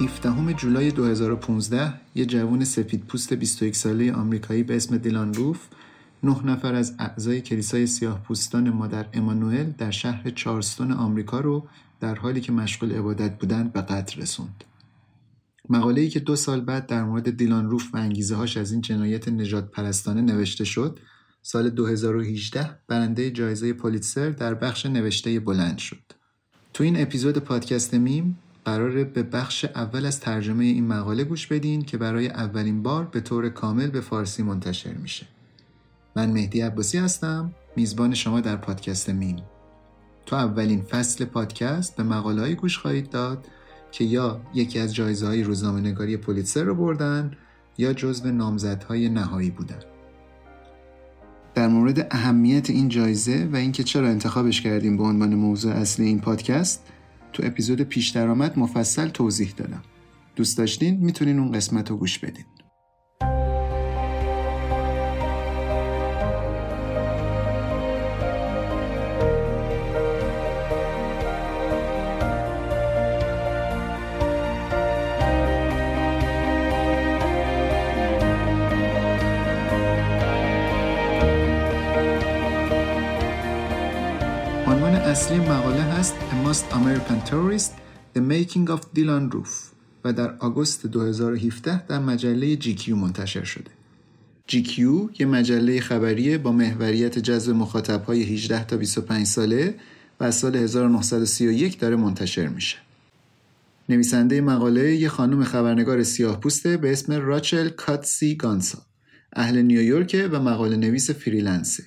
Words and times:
هفدهم 0.00 0.52
جولای 0.52 0.90
2015 0.90 1.94
یه 2.14 2.26
جوان 2.26 2.64
سفید 2.64 3.04
پوست 3.04 3.32
21 3.32 3.76
ساله 3.76 4.12
آمریکایی 4.12 4.62
به 4.62 4.76
اسم 4.76 4.96
دیلان 4.96 5.34
روف 5.34 5.66
نه 6.22 6.46
نفر 6.46 6.74
از 6.74 6.94
اعضای 6.98 7.40
کلیسای 7.40 7.86
سیاه 7.86 8.22
پوستان 8.22 8.70
مادر 8.70 9.06
امانوئل 9.12 9.70
در 9.78 9.90
شهر 9.90 10.30
چارلستون 10.30 10.92
آمریکا 10.92 11.40
رو 11.40 11.68
در 12.00 12.14
حالی 12.14 12.40
که 12.40 12.52
مشغول 12.52 12.92
عبادت 12.92 13.38
بودند 13.38 13.72
به 13.72 13.82
قتل 13.82 14.22
رسوند. 14.22 14.64
مقاله 15.68 16.00
ای 16.00 16.08
که 16.08 16.20
دو 16.20 16.36
سال 16.36 16.60
بعد 16.60 16.86
در 16.86 17.04
مورد 17.04 17.36
دیلان 17.36 17.70
روف 17.70 17.94
و 17.94 17.96
انگیزه 17.96 18.34
هاش 18.34 18.56
از 18.56 18.72
این 18.72 18.80
جنایت 18.80 19.28
نجات 19.28 19.70
پرستانه 19.70 20.22
نوشته 20.22 20.64
شد 20.64 20.98
سال 21.42 21.70
2018 21.70 22.78
برنده 22.88 23.30
جایزه 23.30 23.72
پولیتسر 23.72 24.30
در 24.30 24.54
بخش 24.54 24.86
نوشته 24.86 25.40
بلند 25.40 25.78
شد. 25.78 26.12
تو 26.72 26.84
این 26.84 27.02
اپیزود 27.02 27.38
پادکست 27.38 27.94
میم 27.94 28.38
قراره 28.66 29.04
به 29.04 29.22
بخش 29.22 29.64
اول 29.64 30.06
از 30.06 30.20
ترجمه 30.20 30.64
این 30.64 30.86
مقاله 30.86 31.24
گوش 31.24 31.46
بدین 31.46 31.82
که 31.82 31.98
برای 31.98 32.28
اولین 32.28 32.82
بار 32.82 33.04
به 33.04 33.20
طور 33.20 33.48
کامل 33.48 33.86
به 33.86 34.00
فارسی 34.00 34.42
منتشر 34.42 34.92
میشه. 34.92 35.26
من 36.16 36.30
مهدی 36.30 36.60
عباسی 36.60 36.98
هستم، 36.98 37.54
میزبان 37.76 38.14
شما 38.14 38.40
در 38.40 38.56
پادکست 38.56 39.10
میم. 39.10 39.36
تو 40.26 40.36
اولین 40.36 40.82
فصل 40.82 41.24
پادکست 41.24 41.96
به 41.96 42.02
مقاله 42.02 42.54
گوش 42.54 42.78
خواهید 42.78 43.10
داد 43.10 43.46
که 43.92 44.04
یا 44.04 44.40
یکی 44.54 44.78
از 44.78 44.94
جایزه 44.94 45.26
های 45.26 45.42
روزنامه 45.42 45.80
نگاری 45.80 46.16
پولیتسر 46.16 46.62
رو 46.62 46.74
بردن 46.74 47.30
یا 47.78 47.92
جزو 47.92 48.32
نامزدهای 48.32 49.08
نهایی 49.08 49.50
بودن. 49.50 49.80
در 51.54 51.68
مورد 51.68 52.06
اهمیت 52.10 52.70
این 52.70 52.88
جایزه 52.88 53.48
و 53.52 53.56
اینکه 53.56 53.84
چرا 53.84 54.08
انتخابش 54.08 54.60
کردیم 54.60 54.96
به 54.96 55.02
عنوان 55.02 55.34
موضوع 55.34 55.72
اصلی 55.72 56.06
این 56.06 56.20
پادکست 56.20 56.92
تو 57.36 57.42
اپیزود 57.46 57.80
پیش 57.80 58.08
درآمد 58.08 58.58
مفصل 58.58 59.08
توضیح 59.08 59.54
دادم. 59.56 59.82
دوست 60.36 60.58
داشتین؟ 60.58 60.96
می‌تونین 60.96 61.38
اون 61.38 61.52
قسمت 61.52 61.90
رو 61.90 61.96
گوش 61.96 62.18
بدین. 62.18 62.44
عنوان 84.86 85.02
اصلی 85.02 85.38
مقاله 85.38 85.82
هست 85.82 86.14
A 86.14 86.46
Most 86.46 86.72
American 86.72 87.30
Tourist 87.30 87.70
The 88.16 88.20
Making 88.20 88.70
of 88.70 88.80
Dylan 88.96 89.34
Roof 89.34 89.50
و 90.04 90.12
در 90.12 90.36
آگوست 90.38 90.86
2017 90.86 91.86
در 91.86 91.98
مجله 91.98 92.56
GQ 92.56 92.88
منتشر 92.88 93.44
شده. 93.44 93.70
GQ 94.48 94.78
یه 95.18 95.26
مجله 95.26 95.80
خبریه 95.80 96.38
با 96.38 96.52
محوریت 96.52 97.18
جذب 97.18 97.54
مخاطبهای 97.54 98.22
18 98.22 98.64
تا 98.64 98.76
25 98.76 99.26
ساله 99.26 99.74
و 100.20 100.24
از 100.24 100.34
سال 100.34 100.56
1931 100.56 101.78
داره 101.78 101.96
منتشر 101.96 102.48
میشه. 102.48 102.76
نویسنده 103.88 104.40
مقاله 104.40 104.96
یه 104.96 105.08
خانم 105.08 105.44
خبرنگار 105.44 106.02
سیاه 106.02 106.40
پوسته 106.40 106.76
به 106.76 106.92
اسم 106.92 107.12
راچل 107.12 107.68
کاتسی 107.68 108.36
گانسا. 108.36 108.78
اهل 109.32 109.62
نیویورک 109.62 110.28
و 110.32 110.40
مقاله 110.40 110.76
نویس 110.76 111.10
فریلنسه. 111.10 111.84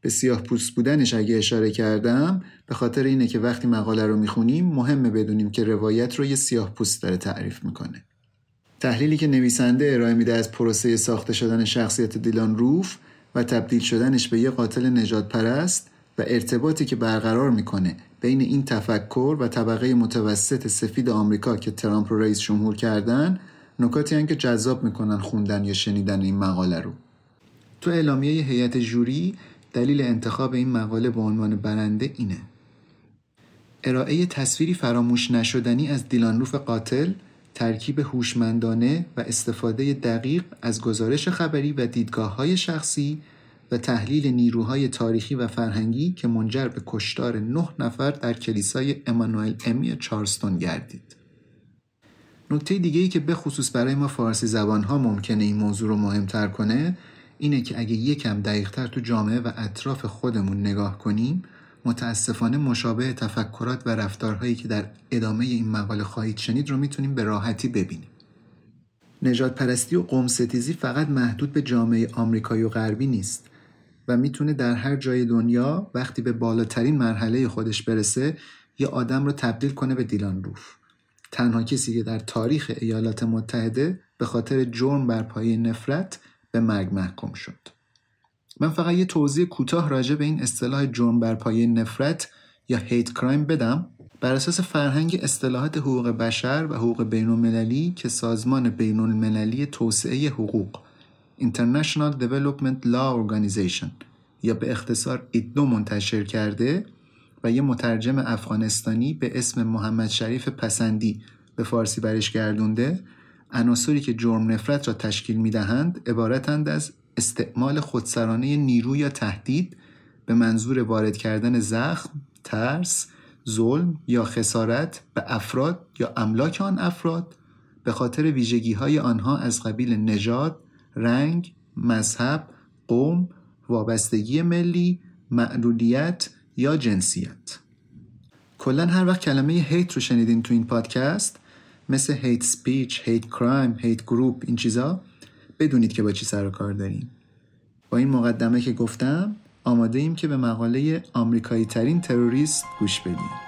به 0.00 0.08
سیاه 0.08 0.42
پوست 0.42 0.74
بودنش 0.74 1.14
اگه 1.14 1.36
اشاره 1.36 1.70
کردم 1.70 2.42
به 2.66 2.74
خاطر 2.74 3.04
اینه 3.04 3.26
که 3.26 3.38
وقتی 3.38 3.68
مقاله 3.68 4.06
رو 4.06 4.16
می‌خونیم 4.16 4.66
مهمه 4.66 5.10
بدونیم 5.10 5.50
که 5.50 5.64
روایت 5.64 6.14
رو 6.14 6.24
یه 6.24 6.36
سیاه 6.36 6.74
پوست 6.74 7.02
داره 7.02 7.16
تعریف 7.16 7.64
می‌کنه. 7.64 8.04
تحلیلی 8.80 9.16
که 9.16 9.26
نویسنده 9.26 9.90
ارائه 9.94 10.14
میده 10.14 10.34
از 10.34 10.52
پروسه 10.52 10.96
ساخته 10.96 11.32
شدن 11.32 11.64
شخصیت 11.64 12.18
دیلان 12.18 12.58
روف 12.58 12.96
و 13.34 13.42
تبدیل 13.42 13.80
شدنش 13.80 14.28
به 14.28 14.40
یه 14.40 14.50
قاتل 14.50 14.86
نجات 14.86 15.28
پرست 15.28 15.90
و 16.18 16.24
ارتباطی 16.26 16.84
که 16.84 16.96
برقرار 16.96 17.50
می‌کنه 17.50 17.96
بین 18.20 18.40
این 18.40 18.64
تفکر 18.64 19.36
و 19.40 19.48
طبقه 19.48 19.94
متوسط 19.94 20.66
سفید 20.66 21.10
آمریکا 21.10 21.56
که 21.56 21.70
ترامپ 21.70 22.12
رو 22.12 22.18
رئیس 22.18 22.40
جمهور 22.40 22.76
کردن 22.76 23.40
نکاتی 23.78 24.26
که 24.26 24.36
جذاب 24.36 24.84
می‌کنن 24.84 25.18
خوندن 25.18 25.64
یا 25.64 25.72
شنیدن 25.72 26.20
این 26.20 26.36
مقاله 26.36 26.80
رو 26.80 26.92
تو 27.80 27.90
اعلامیه 27.90 28.42
هیئت 28.42 28.78
جوری 28.78 29.34
دلیل 29.78 30.02
انتخاب 30.02 30.54
این 30.54 30.68
مقاله 30.68 31.10
به 31.10 31.20
عنوان 31.20 31.56
برنده 31.56 32.12
اینه 32.16 32.36
ارائه 33.84 34.26
تصویری 34.26 34.74
فراموش 34.74 35.30
نشدنی 35.30 35.88
از 35.88 36.08
دیلانروف 36.08 36.54
قاتل 36.54 37.12
ترکیب 37.54 37.98
هوشمندانه 37.98 39.06
و 39.16 39.20
استفاده 39.20 39.94
دقیق 39.94 40.44
از 40.62 40.80
گزارش 40.80 41.28
خبری 41.28 41.72
و 41.72 41.86
دیدگاه 41.86 42.36
های 42.36 42.56
شخصی 42.56 43.22
و 43.70 43.78
تحلیل 43.78 44.26
نیروهای 44.26 44.88
تاریخی 44.88 45.34
و 45.34 45.46
فرهنگی 45.46 46.12
که 46.12 46.28
منجر 46.28 46.68
به 46.68 46.82
کشتار 46.86 47.38
نه 47.38 47.68
نفر 47.78 48.10
در 48.10 48.32
کلیسای 48.32 48.96
امانوئل 49.06 49.54
امی 49.66 49.96
چارلستون 49.96 50.58
گردید. 50.58 51.16
نکته 52.50 52.78
دیگه 52.78 53.00
ای 53.00 53.08
که 53.08 53.20
به 53.20 53.34
خصوص 53.34 53.76
برای 53.76 53.94
ما 53.94 54.08
فارسی 54.08 54.46
زبان 54.46 54.82
ها 54.82 54.98
ممکنه 54.98 55.44
این 55.44 55.56
موضوع 55.56 55.88
رو 55.88 55.96
مهمتر 55.96 56.48
کنه 56.48 56.96
اینه 57.38 57.60
که 57.60 57.80
اگه 57.80 57.94
یکم 57.94 58.40
دقیقتر 58.40 58.86
تو 58.86 59.00
جامعه 59.00 59.40
و 59.40 59.52
اطراف 59.56 60.04
خودمون 60.04 60.60
نگاه 60.60 60.98
کنیم 60.98 61.42
متاسفانه 61.84 62.56
مشابه 62.56 63.12
تفکرات 63.12 63.82
و 63.86 63.90
رفتارهایی 63.90 64.54
که 64.54 64.68
در 64.68 64.90
ادامه 65.10 65.44
این 65.44 65.68
مقاله 65.68 66.04
خواهید 66.04 66.38
شنید 66.38 66.70
رو 66.70 66.76
می‌تونیم 66.76 67.14
به 67.14 67.24
راحتی 67.24 67.68
ببینیم. 67.68 68.08
نجات 69.22 69.54
پرستی 69.54 69.96
و 69.96 70.02
قوم 70.02 70.26
ستیزی 70.26 70.72
فقط 70.72 71.08
محدود 71.08 71.52
به 71.52 71.62
جامعه 71.62 72.08
آمریکایی 72.12 72.62
و 72.62 72.68
غربی 72.68 73.06
نیست 73.06 73.46
و 74.08 74.16
می‌تونه 74.16 74.52
در 74.52 74.74
هر 74.74 74.96
جای 74.96 75.24
دنیا 75.24 75.90
وقتی 75.94 76.22
به 76.22 76.32
بالاترین 76.32 76.98
مرحله 76.98 77.48
خودش 77.48 77.82
برسه 77.82 78.36
یه 78.78 78.86
آدم 78.86 79.24
رو 79.24 79.32
تبدیل 79.32 79.70
کنه 79.70 79.94
به 79.94 80.04
دیلان 80.04 80.44
روف 80.44 80.74
تنها 81.32 81.62
کسی 81.62 81.94
که 81.94 82.02
در 82.02 82.18
تاریخ 82.18 82.72
ایالات 82.80 83.22
متحده 83.22 84.00
به 84.18 84.26
خاطر 84.26 84.64
جرم 84.64 85.06
بر 85.06 85.22
پایه 85.22 85.56
نفرت 85.56 86.18
به 86.60 86.66
مرگ 86.66 86.94
محکوم 86.94 87.32
شد. 87.32 87.58
من 88.60 88.70
فقط 88.70 88.94
یه 88.94 89.04
توضیح 89.04 89.46
کوتاه 89.46 89.88
راجع 89.88 90.14
به 90.14 90.24
این 90.24 90.42
اصطلاح 90.42 90.86
جرم 90.86 91.20
بر 91.20 91.34
پایه 91.34 91.66
نفرت 91.66 92.30
یا 92.68 92.78
هیت 92.78 93.12
کرایم 93.12 93.44
بدم. 93.44 93.86
بر 94.20 94.34
اساس 94.34 94.60
فرهنگ 94.60 95.18
اصطلاحات 95.22 95.78
حقوق 95.78 96.08
بشر 96.08 96.66
و 96.70 96.74
حقوق 96.74 97.02
بین 97.02 97.28
المللی 97.28 97.92
که 97.96 98.08
سازمان 98.08 98.70
بین 98.70 99.00
المللی 99.00 99.66
توسعه 99.66 100.28
حقوق 100.28 100.78
International 101.40 102.12
Development 102.20 102.84
Law 102.84 103.14
Organization 103.22 103.88
یا 104.42 104.54
به 104.54 104.70
اختصار 104.70 105.26
ایدو 105.30 105.66
منتشر 105.66 106.24
کرده 106.24 106.86
و 107.44 107.50
یه 107.50 107.62
مترجم 107.62 108.18
افغانستانی 108.18 109.14
به 109.14 109.38
اسم 109.38 109.62
محمد 109.62 110.08
شریف 110.08 110.48
پسندی 110.48 111.20
به 111.56 111.64
فارسی 111.64 112.00
برش 112.00 112.30
گردونده 112.30 113.00
عناصری 113.52 114.00
که 114.00 114.14
جرم 114.14 114.50
نفرت 114.50 114.88
را 114.88 114.94
تشکیل 114.94 115.36
می 115.36 115.50
دهند 115.50 116.00
عبارتند 116.06 116.68
از 116.68 116.92
استعمال 117.16 117.80
خودسرانه 117.80 118.56
نیرو 118.56 118.96
یا 118.96 119.08
تهدید 119.08 119.76
به 120.26 120.34
منظور 120.34 120.82
وارد 120.82 121.16
کردن 121.16 121.60
زخم، 121.60 122.10
ترس، 122.44 123.06
ظلم 123.48 123.96
یا 124.06 124.24
خسارت 124.24 125.00
به 125.14 125.24
افراد 125.26 125.86
یا 125.98 126.12
املاک 126.16 126.60
آن 126.60 126.78
افراد 126.78 127.34
به 127.84 127.92
خاطر 127.92 128.22
ویژگی 128.22 128.72
های 128.72 128.98
آنها 128.98 129.38
از 129.38 129.62
قبیل 129.62 129.96
نژاد، 129.96 130.60
رنگ، 130.96 131.54
مذهب، 131.76 132.48
قوم، 132.88 133.28
وابستگی 133.68 134.42
ملی، 134.42 135.00
معلولیت 135.30 136.30
یا 136.56 136.76
جنسیت. 136.76 137.58
کلا 138.58 138.86
هر 138.86 139.06
وقت 139.06 139.20
کلمه 139.20 139.52
hate 139.52 139.92
رو 139.92 140.00
شنیدین 140.00 140.42
تو 140.42 140.54
این 140.54 140.66
پادکست 140.66 141.40
مثل 141.88 142.12
hate 142.12 142.42
speech، 142.42 143.00
hate 143.04 143.24
crime، 143.24 143.76
hate 143.78 144.02
group 144.02 144.44
این 144.46 144.56
چیزا 144.56 145.00
بدونید 145.58 145.92
که 145.92 146.02
با 146.02 146.12
چی 146.12 146.24
سر 146.24 146.46
و 146.46 146.50
کار 146.50 146.72
داریم. 146.72 147.10
با 147.90 147.98
این 147.98 148.08
مقدمه 148.08 148.60
که 148.60 148.72
گفتم 148.72 149.36
آماده 149.64 149.98
ایم 149.98 150.14
که 150.14 150.28
به 150.28 150.36
مقاله 150.36 151.04
آمریکایی 151.12 151.64
ترین 151.64 152.00
تروریست 152.00 152.64
گوش 152.80 153.00
بدیم. 153.00 153.47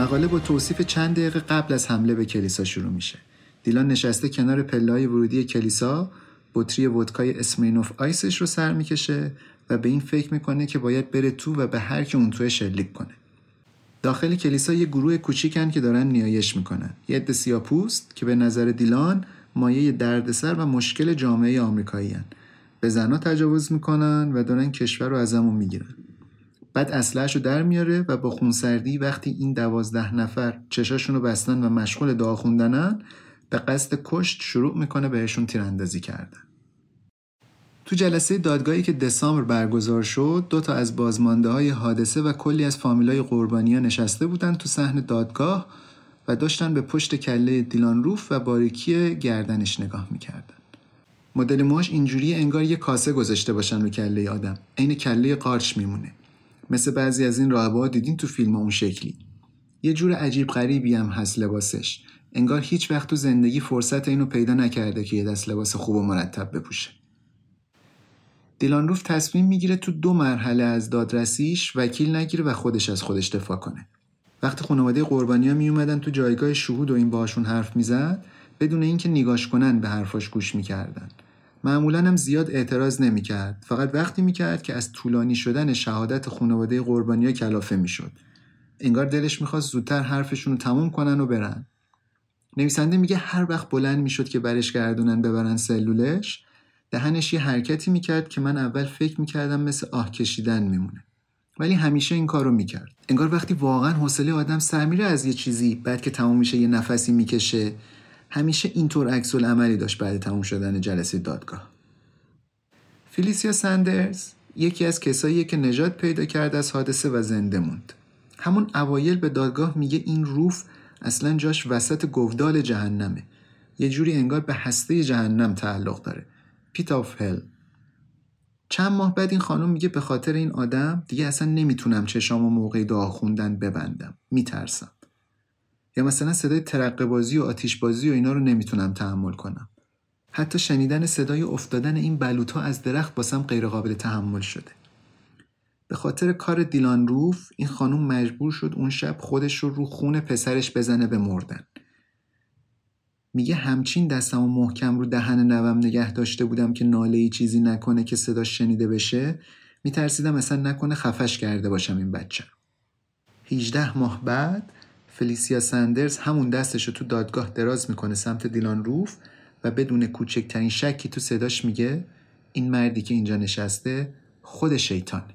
مقاله 0.00 0.26
با 0.26 0.38
توصیف 0.38 0.80
چند 0.80 1.14
دقیقه 1.14 1.40
قبل 1.40 1.74
از 1.74 1.90
حمله 1.90 2.14
به 2.14 2.24
کلیسا 2.24 2.64
شروع 2.64 2.92
میشه. 2.92 3.18
دیلان 3.62 3.88
نشسته 3.88 4.28
کنار 4.28 4.62
پلای 4.62 5.06
ورودی 5.06 5.44
کلیسا 5.44 6.10
بطری 6.54 6.86
ودکای 6.86 7.38
اسمینوف 7.38 7.92
آیسش 7.96 8.40
رو 8.40 8.46
سر 8.46 8.72
می‌کشه 8.72 9.32
و 9.70 9.78
به 9.78 9.88
این 9.88 10.00
فکر 10.00 10.34
می‌کنه 10.34 10.66
که 10.66 10.78
باید 10.78 11.10
بره 11.10 11.30
تو 11.30 11.54
و 11.54 11.66
به 11.66 11.80
هر 11.80 12.04
کی 12.04 12.16
اون 12.16 12.30
توی 12.30 12.50
شلیک 12.50 12.92
کنه. 12.92 13.14
داخل 14.02 14.34
کلیسا 14.34 14.72
یه 14.72 14.86
گروه 14.86 15.16
کوچیکن 15.16 15.70
که 15.70 15.80
دارن 15.80 16.06
نیایش 16.06 16.56
می‌کنن. 16.56 16.90
یه 17.08 17.16
عده 17.16 17.32
سیاپوست 17.32 18.16
که 18.16 18.26
به 18.26 18.34
نظر 18.34 18.64
دیلان 18.64 19.24
مایه 19.56 19.92
دردسر 19.92 20.54
و 20.54 20.66
مشکل 20.66 21.14
جامعه 21.14 21.60
آمریکایی 21.60 22.10
هن. 22.10 22.24
به 22.80 22.88
زنها 22.88 23.18
تجاوز 23.18 23.72
می‌کنن 23.72 24.32
و 24.32 24.42
دارن 24.42 24.72
کشور 24.72 25.08
رو 25.08 25.16
ازمون 25.16 25.54
می‌گیرن. 25.54 25.94
بعد 26.74 26.90
اسلحه‌شو 26.90 27.38
رو 27.38 27.44
در 27.44 27.62
میاره 27.62 28.04
و 28.08 28.16
با 28.16 28.30
خونسردی 28.30 28.98
وقتی 28.98 29.30
این 29.30 29.52
دوازده 29.52 30.14
نفر 30.14 30.58
چشاشون 30.70 31.16
رو 31.16 31.22
بستن 31.22 31.64
و 31.64 31.68
مشغول 31.68 32.14
دعا 32.14 32.36
خوندنن 32.36 33.02
به 33.50 33.58
قصد 33.58 33.98
کشت 34.04 34.42
شروع 34.42 34.78
می‌کنه 34.78 35.08
بهشون 35.08 35.46
تیراندازی 35.46 36.00
کردن. 36.00 36.40
تو 37.84 37.96
جلسه 37.96 38.38
دادگاهی 38.38 38.82
که 38.82 38.92
دسامبر 38.92 39.42
برگزار 39.42 40.02
شد 40.02 40.46
دو 40.50 40.60
تا 40.60 40.74
از 40.74 40.96
بازمانده 40.96 41.48
های 41.48 41.68
حادثه 41.68 42.22
و 42.22 42.32
کلی 42.32 42.64
از 42.64 42.76
فامیلای 42.76 43.22
قربانی 43.22 43.74
ها 43.74 43.80
نشسته 43.80 44.26
بودن 44.26 44.54
تو 44.54 44.68
صحن 44.68 45.00
دادگاه 45.00 45.66
و 46.28 46.36
داشتن 46.36 46.74
به 46.74 46.80
پشت 46.80 47.14
کله 47.14 47.62
دیلان 47.62 48.04
روف 48.04 48.32
و 48.32 48.40
باریکی 48.40 49.14
گردنش 49.14 49.80
نگاه 49.80 50.08
می‌کردن. 50.10 50.54
مدل 51.36 51.62
موهاش 51.62 51.90
اینجوری 51.90 52.34
انگار 52.34 52.62
یه 52.62 52.76
کاسه 52.76 53.12
گذاشته 53.12 53.52
باشن 53.52 53.82
رو 53.82 53.88
کله 53.88 54.30
آدم. 54.30 54.58
عین 54.78 54.94
کله 54.94 55.34
قارچ 55.34 55.76
میمونه. 55.76 56.12
مثل 56.70 56.90
بعضی 56.90 57.24
از 57.24 57.38
این 57.38 57.50
راهبه 57.50 57.88
دیدین 57.88 58.16
تو 58.16 58.26
فیلم 58.26 58.56
اون 58.56 58.70
شکلی. 58.70 59.18
یه 59.82 59.92
جور 59.92 60.12
عجیب 60.12 60.46
غریبی 60.46 60.94
هم 60.94 61.06
هست 61.06 61.38
لباسش. 61.38 62.02
انگار 62.32 62.60
هیچ 62.60 62.90
وقت 62.90 63.08
تو 63.08 63.16
زندگی 63.16 63.60
فرصت 63.60 64.08
اینو 64.08 64.26
پیدا 64.26 64.54
نکرده 64.54 65.04
که 65.04 65.16
یه 65.16 65.24
دست 65.24 65.48
لباس 65.48 65.76
خوب 65.76 65.96
و 65.96 66.02
مرتب 66.02 66.56
بپوشه. 66.56 66.90
دیلان 68.58 68.88
روف 68.88 69.02
تصمیم 69.02 69.46
می‌گیره 69.46 69.76
تو 69.76 69.92
دو 69.92 70.12
مرحله 70.12 70.62
از 70.62 70.90
دادرسیش 70.90 71.76
وکیل 71.76 72.16
نگیره 72.16 72.44
و 72.44 72.52
خودش 72.52 72.90
از 72.90 73.02
خودش 73.02 73.28
دفاع 73.28 73.56
کنه. 73.56 73.86
وقتی 74.42 74.64
خانواده 74.64 75.04
قربانی 75.04 75.48
ها 75.48 75.54
می 75.54 75.68
اومدن 75.68 75.98
تو 75.98 76.10
جایگاه 76.10 76.54
شهود 76.54 76.90
و 76.90 76.94
این 76.94 77.10
باشون 77.10 77.44
حرف 77.44 77.76
می‌زد 77.76 78.24
بدون 78.60 78.82
اینکه 78.82 79.08
نگاش 79.08 79.48
کنن 79.48 79.80
به 79.80 79.88
حرفاش 79.88 80.28
گوش 80.28 80.54
می‌کردن. 80.54 81.08
معمولا 81.64 81.98
هم 81.98 82.16
زیاد 82.16 82.50
اعتراض 82.50 83.00
نمی‌کرد. 83.00 83.64
فقط 83.66 83.90
وقتی 83.94 84.22
می‌کرد 84.22 84.62
که 84.62 84.74
از 84.74 84.92
طولانی 84.92 85.34
شدن 85.34 85.72
شهادت 85.72 86.28
خانواده 86.28 86.82
قربانی 86.82 87.32
کلافه 87.32 87.76
می‌شد. 87.76 88.12
انگار 88.80 89.06
دلش 89.06 89.40
می‌خواست 89.40 89.72
زودتر 89.72 90.02
حرفشون 90.02 90.52
رو 90.52 90.58
تموم 90.58 90.90
کنن 90.90 91.20
و 91.20 91.26
برن. 91.26 91.66
نویسنده 92.56 92.96
میگه 92.96 93.16
هر 93.16 93.46
وقت 93.48 93.70
بلند 93.70 93.98
می‌شد 93.98 94.28
که 94.28 94.38
برش 94.38 94.72
گردونن 94.72 95.22
ببرن 95.22 95.56
سلولش 95.56 96.44
دهنش 96.90 97.32
یه 97.32 97.40
حرکتی 97.40 97.90
می‌کرد 97.90 98.28
که 98.28 98.40
من 98.40 98.56
اول 98.56 98.84
فکر 98.84 99.20
می‌کردم 99.20 99.60
مثل 99.60 99.86
آه 99.92 100.10
کشیدن 100.10 100.62
میمونه. 100.62 101.04
ولی 101.58 101.74
همیشه 101.74 102.14
این 102.14 102.26
کارو 102.26 102.50
می‌کرد. 102.50 102.92
انگار 103.08 103.34
وقتی 103.34 103.54
واقعا 103.54 103.92
حوصله 103.92 104.32
آدم 104.32 104.58
سر 104.58 104.86
میره 104.86 105.04
از 105.04 105.24
یه 105.24 105.32
چیزی 105.32 105.74
بعد 105.74 106.00
که 106.00 106.10
تموم 106.10 106.36
میشه 106.36 106.56
یه 106.56 106.68
نفسی 106.68 107.12
می‌کشه 107.12 107.72
همیشه 108.30 108.70
اینطور 108.74 109.08
عکس 109.08 109.34
عملی 109.34 109.76
داشت 109.76 109.98
بعد 109.98 110.18
تموم 110.18 110.42
شدن 110.42 110.80
جلسه 110.80 111.18
دادگاه. 111.18 111.70
فیلیسیا 113.10 113.52
سندرز 113.52 114.32
یکی 114.56 114.86
از 114.86 115.00
کساییه 115.00 115.44
که 115.44 115.56
نجات 115.56 115.96
پیدا 115.96 116.24
کرد 116.24 116.54
از 116.54 116.72
حادثه 116.72 117.08
و 117.08 117.22
زنده 117.22 117.58
موند. 117.58 117.92
همون 118.38 118.70
اوایل 118.74 119.16
به 119.16 119.28
دادگاه 119.28 119.78
میگه 119.78 120.02
این 120.06 120.24
روف 120.24 120.64
اصلا 121.02 121.36
جاش 121.36 121.66
وسط 121.66 122.06
گودال 122.06 122.60
جهنمه. 122.60 123.22
یه 123.78 123.88
جوری 123.88 124.12
انگار 124.12 124.40
به 124.40 124.54
هسته 124.54 125.04
جهنم 125.04 125.54
تعلق 125.54 126.02
داره. 126.02 126.26
پیت 126.72 126.92
آف 126.92 127.22
هل 127.22 127.40
چند 128.68 128.92
ماه 128.92 129.14
بعد 129.14 129.30
این 129.30 129.40
خانم 129.40 129.70
میگه 129.70 129.88
به 129.88 130.00
خاطر 130.00 130.32
این 130.32 130.50
آدم 130.50 131.02
دیگه 131.08 131.26
اصلا 131.26 131.48
نمی‌تونم 131.48 132.06
چشامو 132.06 132.50
موقع 132.50 132.84
دعا 132.84 133.08
خوندن 133.08 133.56
ببندم. 133.56 134.14
میترسم. 134.30 134.90
مثلا 136.02 136.32
صدای 136.32 136.60
ترقه 136.60 137.06
بازی 137.06 137.38
و 137.38 137.44
آتیش 137.44 137.76
بازی 137.76 138.10
و 138.10 138.12
اینا 138.12 138.32
رو 138.32 138.40
نمی‌تونم 138.40 138.94
تحمل 138.94 139.32
کنم. 139.32 139.68
حتی 140.30 140.58
شنیدن 140.58 141.06
صدای 141.06 141.42
افتادن 141.42 141.96
این 141.96 142.18
بلوط 142.18 142.56
از 142.56 142.82
درخت 142.82 143.14
باسم 143.14 143.42
غیرقابل 143.42 143.94
تحمل 143.94 144.40
شده. 144.40 144.70
به 145.88 145.96
خاطر 145.96 146.32
کار 146.32 146.62
دیلان 146.62 147.08
روف 147.08 147.48
این 147.56 147.68
خانوم 147.68 148.06
مجبور 148.06 148.52
شد 148.52 148.72
اون 148.76 148.90
شب 148.90 149.16
خودش 149.18 149.56
رو 149.56 149.70
رو 149.70 149.84
خون 149.84 150.20
پسرش 150.20 150.76
بزنه 150.76 151.06
به 151.06 151.18
مردن. 151.18 151.60
میگه 153.34 153.54
همچین 153.54 154.08
دستم 154.08 154.42
و 154.42 154.48
محکم 154.48 154.98
رو 154.98 155.06
دهن 155.06 155.52
نوم 155.52 155.78
نگه 155.78 156.12
داشته 156.12 156.44
بودم 156.44 156.72
که 156.72 156.84
ناله 156.84 157.18
ای 157.18 157.28
چیزی 157.28 157.60
نکنه 157.60 158.04
که 158.04 158.16
صداش 158.16 158.58
شنیده 158.58 158.88
بشه 158.88 159.38
میترسیدم 159.84 160.34
اصلا 160.34 160.70
نکنه 160.70 160.94
خفش 160.94 161.38
کرده 161.38 161.68
باشم 161.68 161.96
این 161.96 162.12
بچه. 162.12 162.44
18 163.52 163.98
ماه 163.98 164.24
بعد 164.24 164.72
فلیسیا 165.20 165.60
سندرز 165.60 166.18
همون 166.18 166.50
دستش 166.50 166.84
رو 166.84 166.92
تو 166.92 167.04
دادگاه 167.04 167.50
دراز 167.50 167.90
می‌کنه 167.90 168.14
سمت 168.14 168.46
دیلان 168.46 168.84
روف 168.84 169.16
و 169.64 169.70
بدون 169.70 170.06
کوچکترین 170.06 170.68
شکی 170.68 171.08
تو 171.08 171.20
صداش 171.20 171.64
میگه 171.64 172.04
این 172.52 172.70
مردی 172.70 173.02
که 173.02 173.14
اینجا 173.14 173.36
نشسته 173.36 174.12
خود 174.42 174.76
شیطانه 174.76 175.34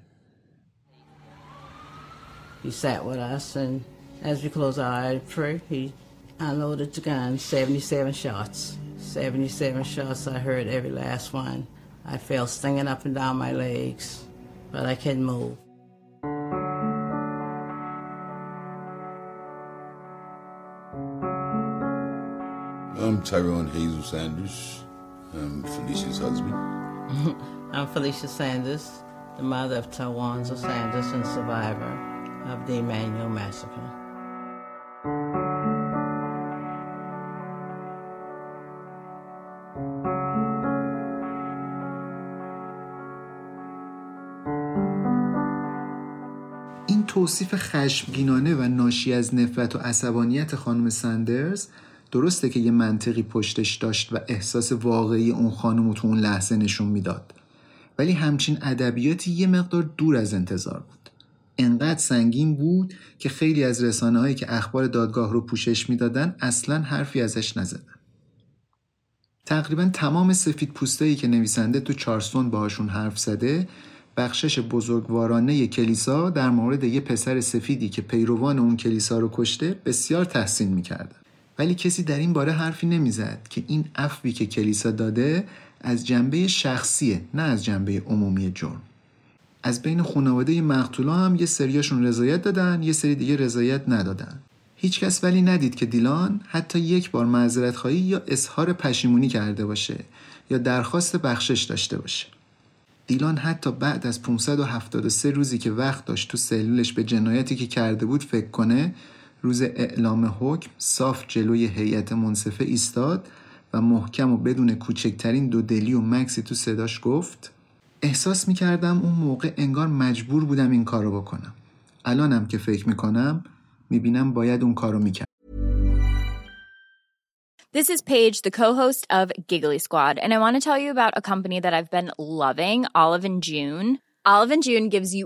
He 2.64 2.72
sat 2.72 3.06
with 3.06 3.20
us, 3.36 3.56
and 3.56 3.84
as 4.32 4.38
we 4.44 4.50
closed 4.50 4.80
our 4.80 4.94
eyes 5.04 5.20
to 5.20 5.26
pray, 5.36 5.62
he 5.70 5.94
unloaded 6.40 6.90
the 6.96 7.02
gun 7.02 7.38
77 7.38 8.12
shots. 8.12 8.78
77 8.98 9.84
shots, 9.84 10.28
I 10.28 10.40
heard 10.40 10.68
every 10.68 10.90
last 10.90 11.32
one. 11.32 11.68
I 12.14 12.18
felt 12.18 12.50
stinging 12.50 12.88
up 12.88 13.06
and 13.06 13.14
down 13.14 13.38
my 13.38 13.52
legs, 13.52 14.26
but 14.72 14.88
I 14.88 14.96
couldn't 14.96 15.26
move. 15.26 15.65
I'm 22.98 23.22
Tyrone 23.24 23.68
Hazel 23.68 24.02
Sanders. 24.02 24.86
I'm 25.34 25.64
Felicia's 25.64 26.18
husband. 26.18 26.56
I'm 27.74 27.88
Felicia 27.88 28.30
Sanders, 28.30 28.90
the 29.36 29.44
mother 29.44 29.76
of 29.76 29.92
Tawanza 29.92 30.58
Sanders 30.58 31.08
and 31.08 31.28
survivor 31.28 31.94
of 32.48 32.66
the 32.66 32.76
Emmanuel 32.78 33.30
Massacre. 33.30 33.82
این 46.88 47.04
توصیف 47.08 47.56
خشمگینانه 47.56 48.56
و 48.56 48.62
ناشی 48.62 49.14
از 49.14 49.36
نفرت 49.36 49.76
و 49.76 49.80
عصبانیت 49.80 50.56
خانم 50.56 50.90
سندرز 50.90 51.68
درسته 52.12 52.50
که 52.50 52.60
یه 52.60 52.72
منطقی 52.72 53.24
پشتش 53.24 53.76
داشت 53.76 54.14
و 54.14 54.20
احساس 54.28 54.72
واقعی 54.72 55.32
اون 55.32 55.52
خانم 55.52 55.94
تو 55.94 56.08
اون 56.08 56.20
لحظه 56.20 56.58
نشون 56.58 56.88
می‌داد. 56.88 57.34
ولی 58.00 58.12
همچین 58.12 58.58
ادبیاتی 58.62 59.32
یه 59.32 59.48
مقدار 59.48 59.90
دور 59.98 60.16
از 60.16 60.34
انتظار 60.34 60.80
بود. 60.80 61.10
انقدر 61.58 62.00
سنگین 62.00 62.56
بود 62.56 62.94
که 63.20 63.30
خیلی 63.30 63.64
از 63.64 63.84
رسانه 63.84 64.20
هایی 64.20 64.36
که 64.36 64.54
اخبار 64.54 64.88
دادگاه 64.88 65.34
رو 65.34 65.42
پوشش 65.42 65.90
می‌دادن 65.90 66.36
اصلا 66.42 66.80
حرفی 66.80 67.22
ازش 67.22 67.58
نزدن. 67.58 67.94
تقریبا 69.46 69.90
تمام 69.94 70.34
سفید 70.34 70.72
پوستایی 70.72 71.16
که 71.16 71.28
نویسنده 71.28 71.80
تو 71.80 71.94
چارستون 71.94 72.50
باهاشون 72.50 72.90
حرف 72.90 73.20
زده 73.20 73.68
بخشش 74.18 74.60
بزرگوارانه 74.60 75.68
کلیسا 75.68 76.30
در 76.30 76.50
مورد 76.50 76.84
یه 76.84 77.02
پسر 77.02 77.42
سفیدی 77.42 77.90
که 77.90 78.02
پیروان 78.02 78.60
اون 78.60 78.78
کلیسا 78.78 79.20
رو 79.20 79.30
کشته 79.34 79.82
بسیار 79.86 80.26
تحسین 80.26 80.74
می‌کردن. 80.74 81.25
ولی 81.60 81.76
کسی 81.76 82.04
در 82.04 82.18
این 82.18 82.34
باره 82.34 82.52
حرفی 82.52 82.88
نمی‌زد 82.88 83.48
که 83.50 83.64
این 83.68 83.86
عفوی 83.96 84.32
که 84.32 84.46
کلیسا 84.46 84.92
داده 84.92 85.48
از 85.82 86.08
جنبه 86.08 86.48
شخصیه 86.48 87.22
نه 87.34 87.42
از 87.42 87.66
جنبه 87.66 88.04
عمومی 88.06 88.52
جرم. 88.56 88.82
از 89.64 89.82
بین 89.82 90.04
خانواده 90.04 90.62
مقتولا 90.62 91.14
هم 91.14 91.36
یه 91.36 91.46
سریاشون 91.46 92.06
رضایت 92.06 92.42
دادن 92.42 92.84
یه 92.84 92.94
سری 92.94 93.16
دیگه 93.16 93.36
رضایت 93.36 93.82
ندادن. 93.88 94.40
هیچکس 94.76 95.24
ولی 95.24 95.42
ندید 95.42 95.76
که 95.76 95.86
دیلان 95.86 96.42
حتی 96.48 96.80
یک 96.80 97.12
بار 97.12 97.26
معذرت 97.26 97.76
خواهی 97.76 97.98
یا 97.98 98.22
اظهار 98.28 98.74
پشیمونی 98.74 99.28
کرده 99.28 99.66
باشه 99.66 100.00
یا 100.50 100.58
درخواست 100.58 101.16
بخشش 101.16 101.64
داشته 101.64 101.98
باشه. 101.98 102.28
دیلان 103.08 103.38
حتی 103.38 103.72
بعد 103.72 104.08
از 104.08 104.22
573 104.22 105.32
روزی 105.32 105.58
که 105.58 105.72
وقت 105.72 106.06
داشت 106.06 106.30
تو 106.30 106.38
سلولش 106.38 106.94
به 106.94 107.04
جنایتی 107.04 107.56
که 107.56 107.68
کرده 107.68 108.06
بود 108.06 108.24
فکر 108.24 108.48
کنه 108.48 108.94
روز 109.46 109.62
اعلام 109.62 110.36
حکم 110.40 110.72
صاف 110.78 111.26
جلوی 111.28 111.66
هیئت 111.68 112.12
منصفه 112.12 112.64
ایستاد 112.64 113.28
و 113.74 113.82
محکم 113.82 114.32
و 114.32 114.38
بدون 114.38 114.76
کوچکترین 114.76 115.50
دو 115.50 115.62
دلی 115.62 115.94
و 115.94 116.02
مکسی 116.02 116.42
تو 116.42 116.56
صداش 116.56 117.00
گفت 117.04 117.52
احساس 118.02 118.48
می‌کردم 118.48 119.02
اون 119.04 119.12
موقع 119.12 119.54
انگار 119.58 119.88
مجبور 119.88 120.46
بودم 120.46 120.72
این 120.72 120.86
کارو 120.86 121.22
بکنم 121.22 121.54
الانم 122.06 122.46
که 122.46 122.58
فکر 122.58 122.90
می‌کنم 122.90 123.44
می‌بینم 123.90 124.34
باید 124.34 124.64
اون 124.64 124.74
کارو 124.74 125.00
می‌کرد 125.00 125.28
This 127.74 127.90
is 127.90 128.02
Paige, 128.02 128.42
the 128.42 128.56
co-host 128.62 129.04
of 129.20 129.26
Giggly 129.50 129.80
Squad, 129.88 130.16
and 130.24 130.34
I 130.34 130.40
want 130.44 130.56
to 130.56 130.62
tell 130.68 130.80
you 130.84 130.92
about 130.92 131.14
a 131.18 131.28
company 131.32 131.60
that 131.60 131.74
I've 131.78 131.92
been 131.98 132.10
loving, 132.18 132.80
Olive 133.02 133.26
and 133.30 133.44
June. 133.50 133.88
Olive 134.34 134.52
and 134.56 134.64
June 134.64 134.86
gives 134.96 135.12
you 135.18 135.26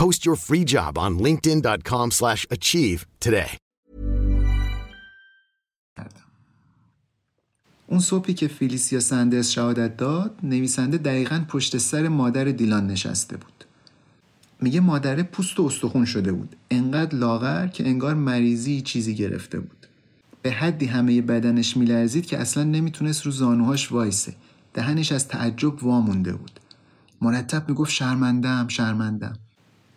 Post 0.00 0.20
your 0.26 0.36
free 0.36 0.64
job 0.74 0.92
on 1.04 1.12
linkedin.com 1.26 2.10
slash 2.10 2.46
achieve 2.50 3.00
today. 3.24 3.56
اون 7.86 8.00
صبحی 8.00 8.34
که 8.34 8.48
فیلیسیا 8.48 9.00
سندرز 9.00 9.48
شهادت 9.48 9.96
داد 9.96 10.38
نویسنده 10.42 10.98
دقیقا 10.98 11.44
پشت 11.48 11.78
سر 11.78 12.08
مادر 12.08 12.44
دیلان 12.44 12.86
نشسته 12.86 13.36
بود. 13.36 13.64
میگه 14.60 14.80
مادره 14.80 15.22
پوست 15.22 15.60
و 15.60 15.66
استخون 15.66 16.04
شده 16.04 16.32
بود. 16.32 16.56
انقدر 16.70 17.18
لاغر 17.18 17.66
که 17.66 17.86
انگار 17.86 18.14
مریضی 18.14 18.80
چیزی 18.80 19.14
گرفته 19.14 19.60
بود. 19.60 19.86
به 20.42 20.50
حدی 20.50 20.86
همه 20.86 21.22
بدنش 21.22 21.76
میلرزید 21.76 22.26
که 22.26 22.38
اصلا 22.38 22.64
نمی‌تونست 22.64 23.26
رو 23.26 23.32
زانوهاش 23.32 23.92
وایسه. 23.92 24.34
دهنش 24.74 25.12
از 25.12 25.28
تعجب 25.28 25.84
وامونده 25.84 26.32
بود. 26.32 26.60
مرتب 27.20 27.68
می‌گفت 27.68 27.90
شرمندم 27.90 28.68
شرمندم 28.68 29.38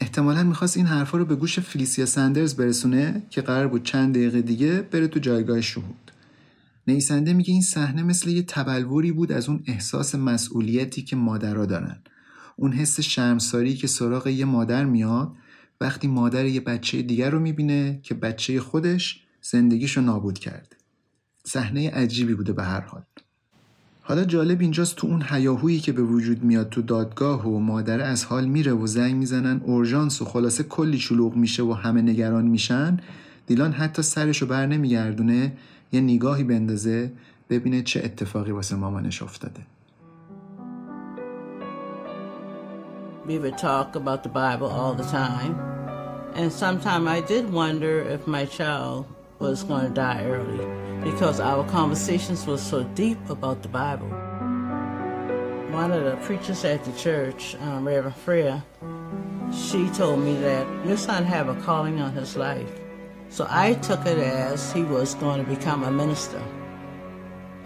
احتمالا 0.02 0.44
می‌خواست 0.44 0.78
این 0.78 0.86
حرفا 0.86 1.18
رو 1.18 1.26
به 1.26 1.36
گوش 1.36 1.60
فلیسیا 1.60 2.06
سندرز 2.06 2.56
برسونه 2.56 3.22
که 3.30 3.42
قرار 3.42 3.68
بود 3.68 3.84
چند 3.84 4.16
دقیقه 4.16 4.42
دیگه 4.42 4.82
بره 4.82 5.08
تو 5.08 5.20
جایگاه 5.20 5.62
شهود. 5.62 6.12
نویسنده 6.88 7.34
میگه 7.34 7.54
این 7.54 7.62
صحنه 7.62 8.04
مثل 8.04 8.30
یه 8.30 8.44
تبلوری 8.44 9.12
بود 9.12 9.32
از 9.32 9.50
اون 9.50 9.64
احساس 9.68 10.16
مسئولیتی 10.16 11.02
که 11.02 11.16
مادرها 11.16 11.66
دارن. 11.66 12.02
اون 12.56 12.74
حس 12.74 13.00
شرمساری 13.00 13.76
که 13.76 13.88
سراغ 13.88 14.28
یه 14.28 14.46
مادر 14.46 14.86
میاد 14.86 15.32
وقتی 15.82 16.08
مادر 16.08 16.46
یه 16.46 16.62
بچه 16.62 17.02
دیگر 17.02 17.30
رو 17.30 17.40
می‌بینه 17.40 18.00
که 18.04 18.14
بچه 18.14 18.60
خودش 18.60 19.24
زندگیشو 19.42 20.02
نابود 20.02 20.40
کرده. 20.40 20.76
صحنه 21.46 21.90
عجیبی 21.90 22.34
بوده 22.34 22.54
به 22.54 22.64
هر 22.64 22.82
حال. 22.82 23.04
حالا 24.10 24.24
جالب 24.24 24.62
اینجاست 24.62 24.96
تو 24.96 25.08
اون 25.08 25.24
هیاهویی 25.30 25.80
که 25.80 25.92
به 25.92 26.02
وجود 26.02 26.44
میاد 26.44 26.70
تو 26.70 26.82
دادگاه 26.82 27.48
و 27.48 27.60
مادره 27.60 28.04
از 28.04 28.26
حال 28.26 28.46
میره 28.46 28.74
و 28.74 28.88
زنگ 28.88 29.16
می‌زنن 29.16 29.62
اورژانس 29.66 30.22
و 30.22 30.26
خلاصه 30.26 30.64
کلی 30.64 31.00
شلوغ 31.00 31.36
میشه 31.36 31.64
و 31.64 31.74
همه 31.74 32.02
نگران 32.02 32.46
میشن 32.46 32.98
دیلان 33.48 33.72
حتی 33.72 34.02
سرشو 34.02 34.46
بر 34.46 34.66
نمیگردونه 34.66 35.52
یه 35.92 36.02
نگاهی 36.02 36.44
بندازه 36.44 37.12
ببینه 37.50 37.82
چه 37.82 38.02
اتفاقی 38.04 38.52
واسه 38.52 38.76
مامانش 38.76 39.24
افتاده 39.24 39.62
We 43.28 43.38
would 43.38 43.58
talk 43.58 43.96
about 43.96 44.24
the 44.24 44.34
Bible 44.44 44.70
all 44.80 44.94
the 45.02 45.10
time. 45.22 45.54
And 46.40 46.52
sometime 46.52 47.04
I 47.18 47.20
did 47.34 47.46
wonder 47.62 47.96
if 48.16 48.22
my 48.28 48.46
child 48.58 49.19
was 49.40 49.64
going 49.64 49.88
to 49.88 49.94
die 49.94 50.24
early 50.26 50.66
because 51.04 51.40
our 51.40 51.64
conversations 51.70 52.46
were 52.46 52.58
so 52.58 52.84
deep 52.84 53.18
about 53.30 53.64
the 53.64 53.70
Bible. 53.70 54.10
One 55.72 55.92
of 55.92 56.04
the 56.04 56.18
preachers 56.26 56.66
at 56.66 56.84
the 56.84 56.92
church, 56.94 57.56
um, 57.62 57.88
Reverend 57.88 58.16
Freya, 58.18 58.66
she 59.52 59.90
told 59.90 60.20
me 60.20 60.36
that 60.42 60.86
your 60.86 60.98
son 60.98 61.24
have 61.24 61.48
a 61.48 61.56
calling 61.62 62.02
on 62.02 62.12
his 62.14 62.36
life. 62.36 62.70
So 63.30 63.48
I 63.50 63.76
took 63.76 64.06
it 64.06 64.18
as 64.18 64.74
he 64.74 64.84
was 64.84 65.16
going 65.16 65.44
to 65.44 65.50
become 65.50 65.84
a 65.84 65.92
minister. 65.92 66.42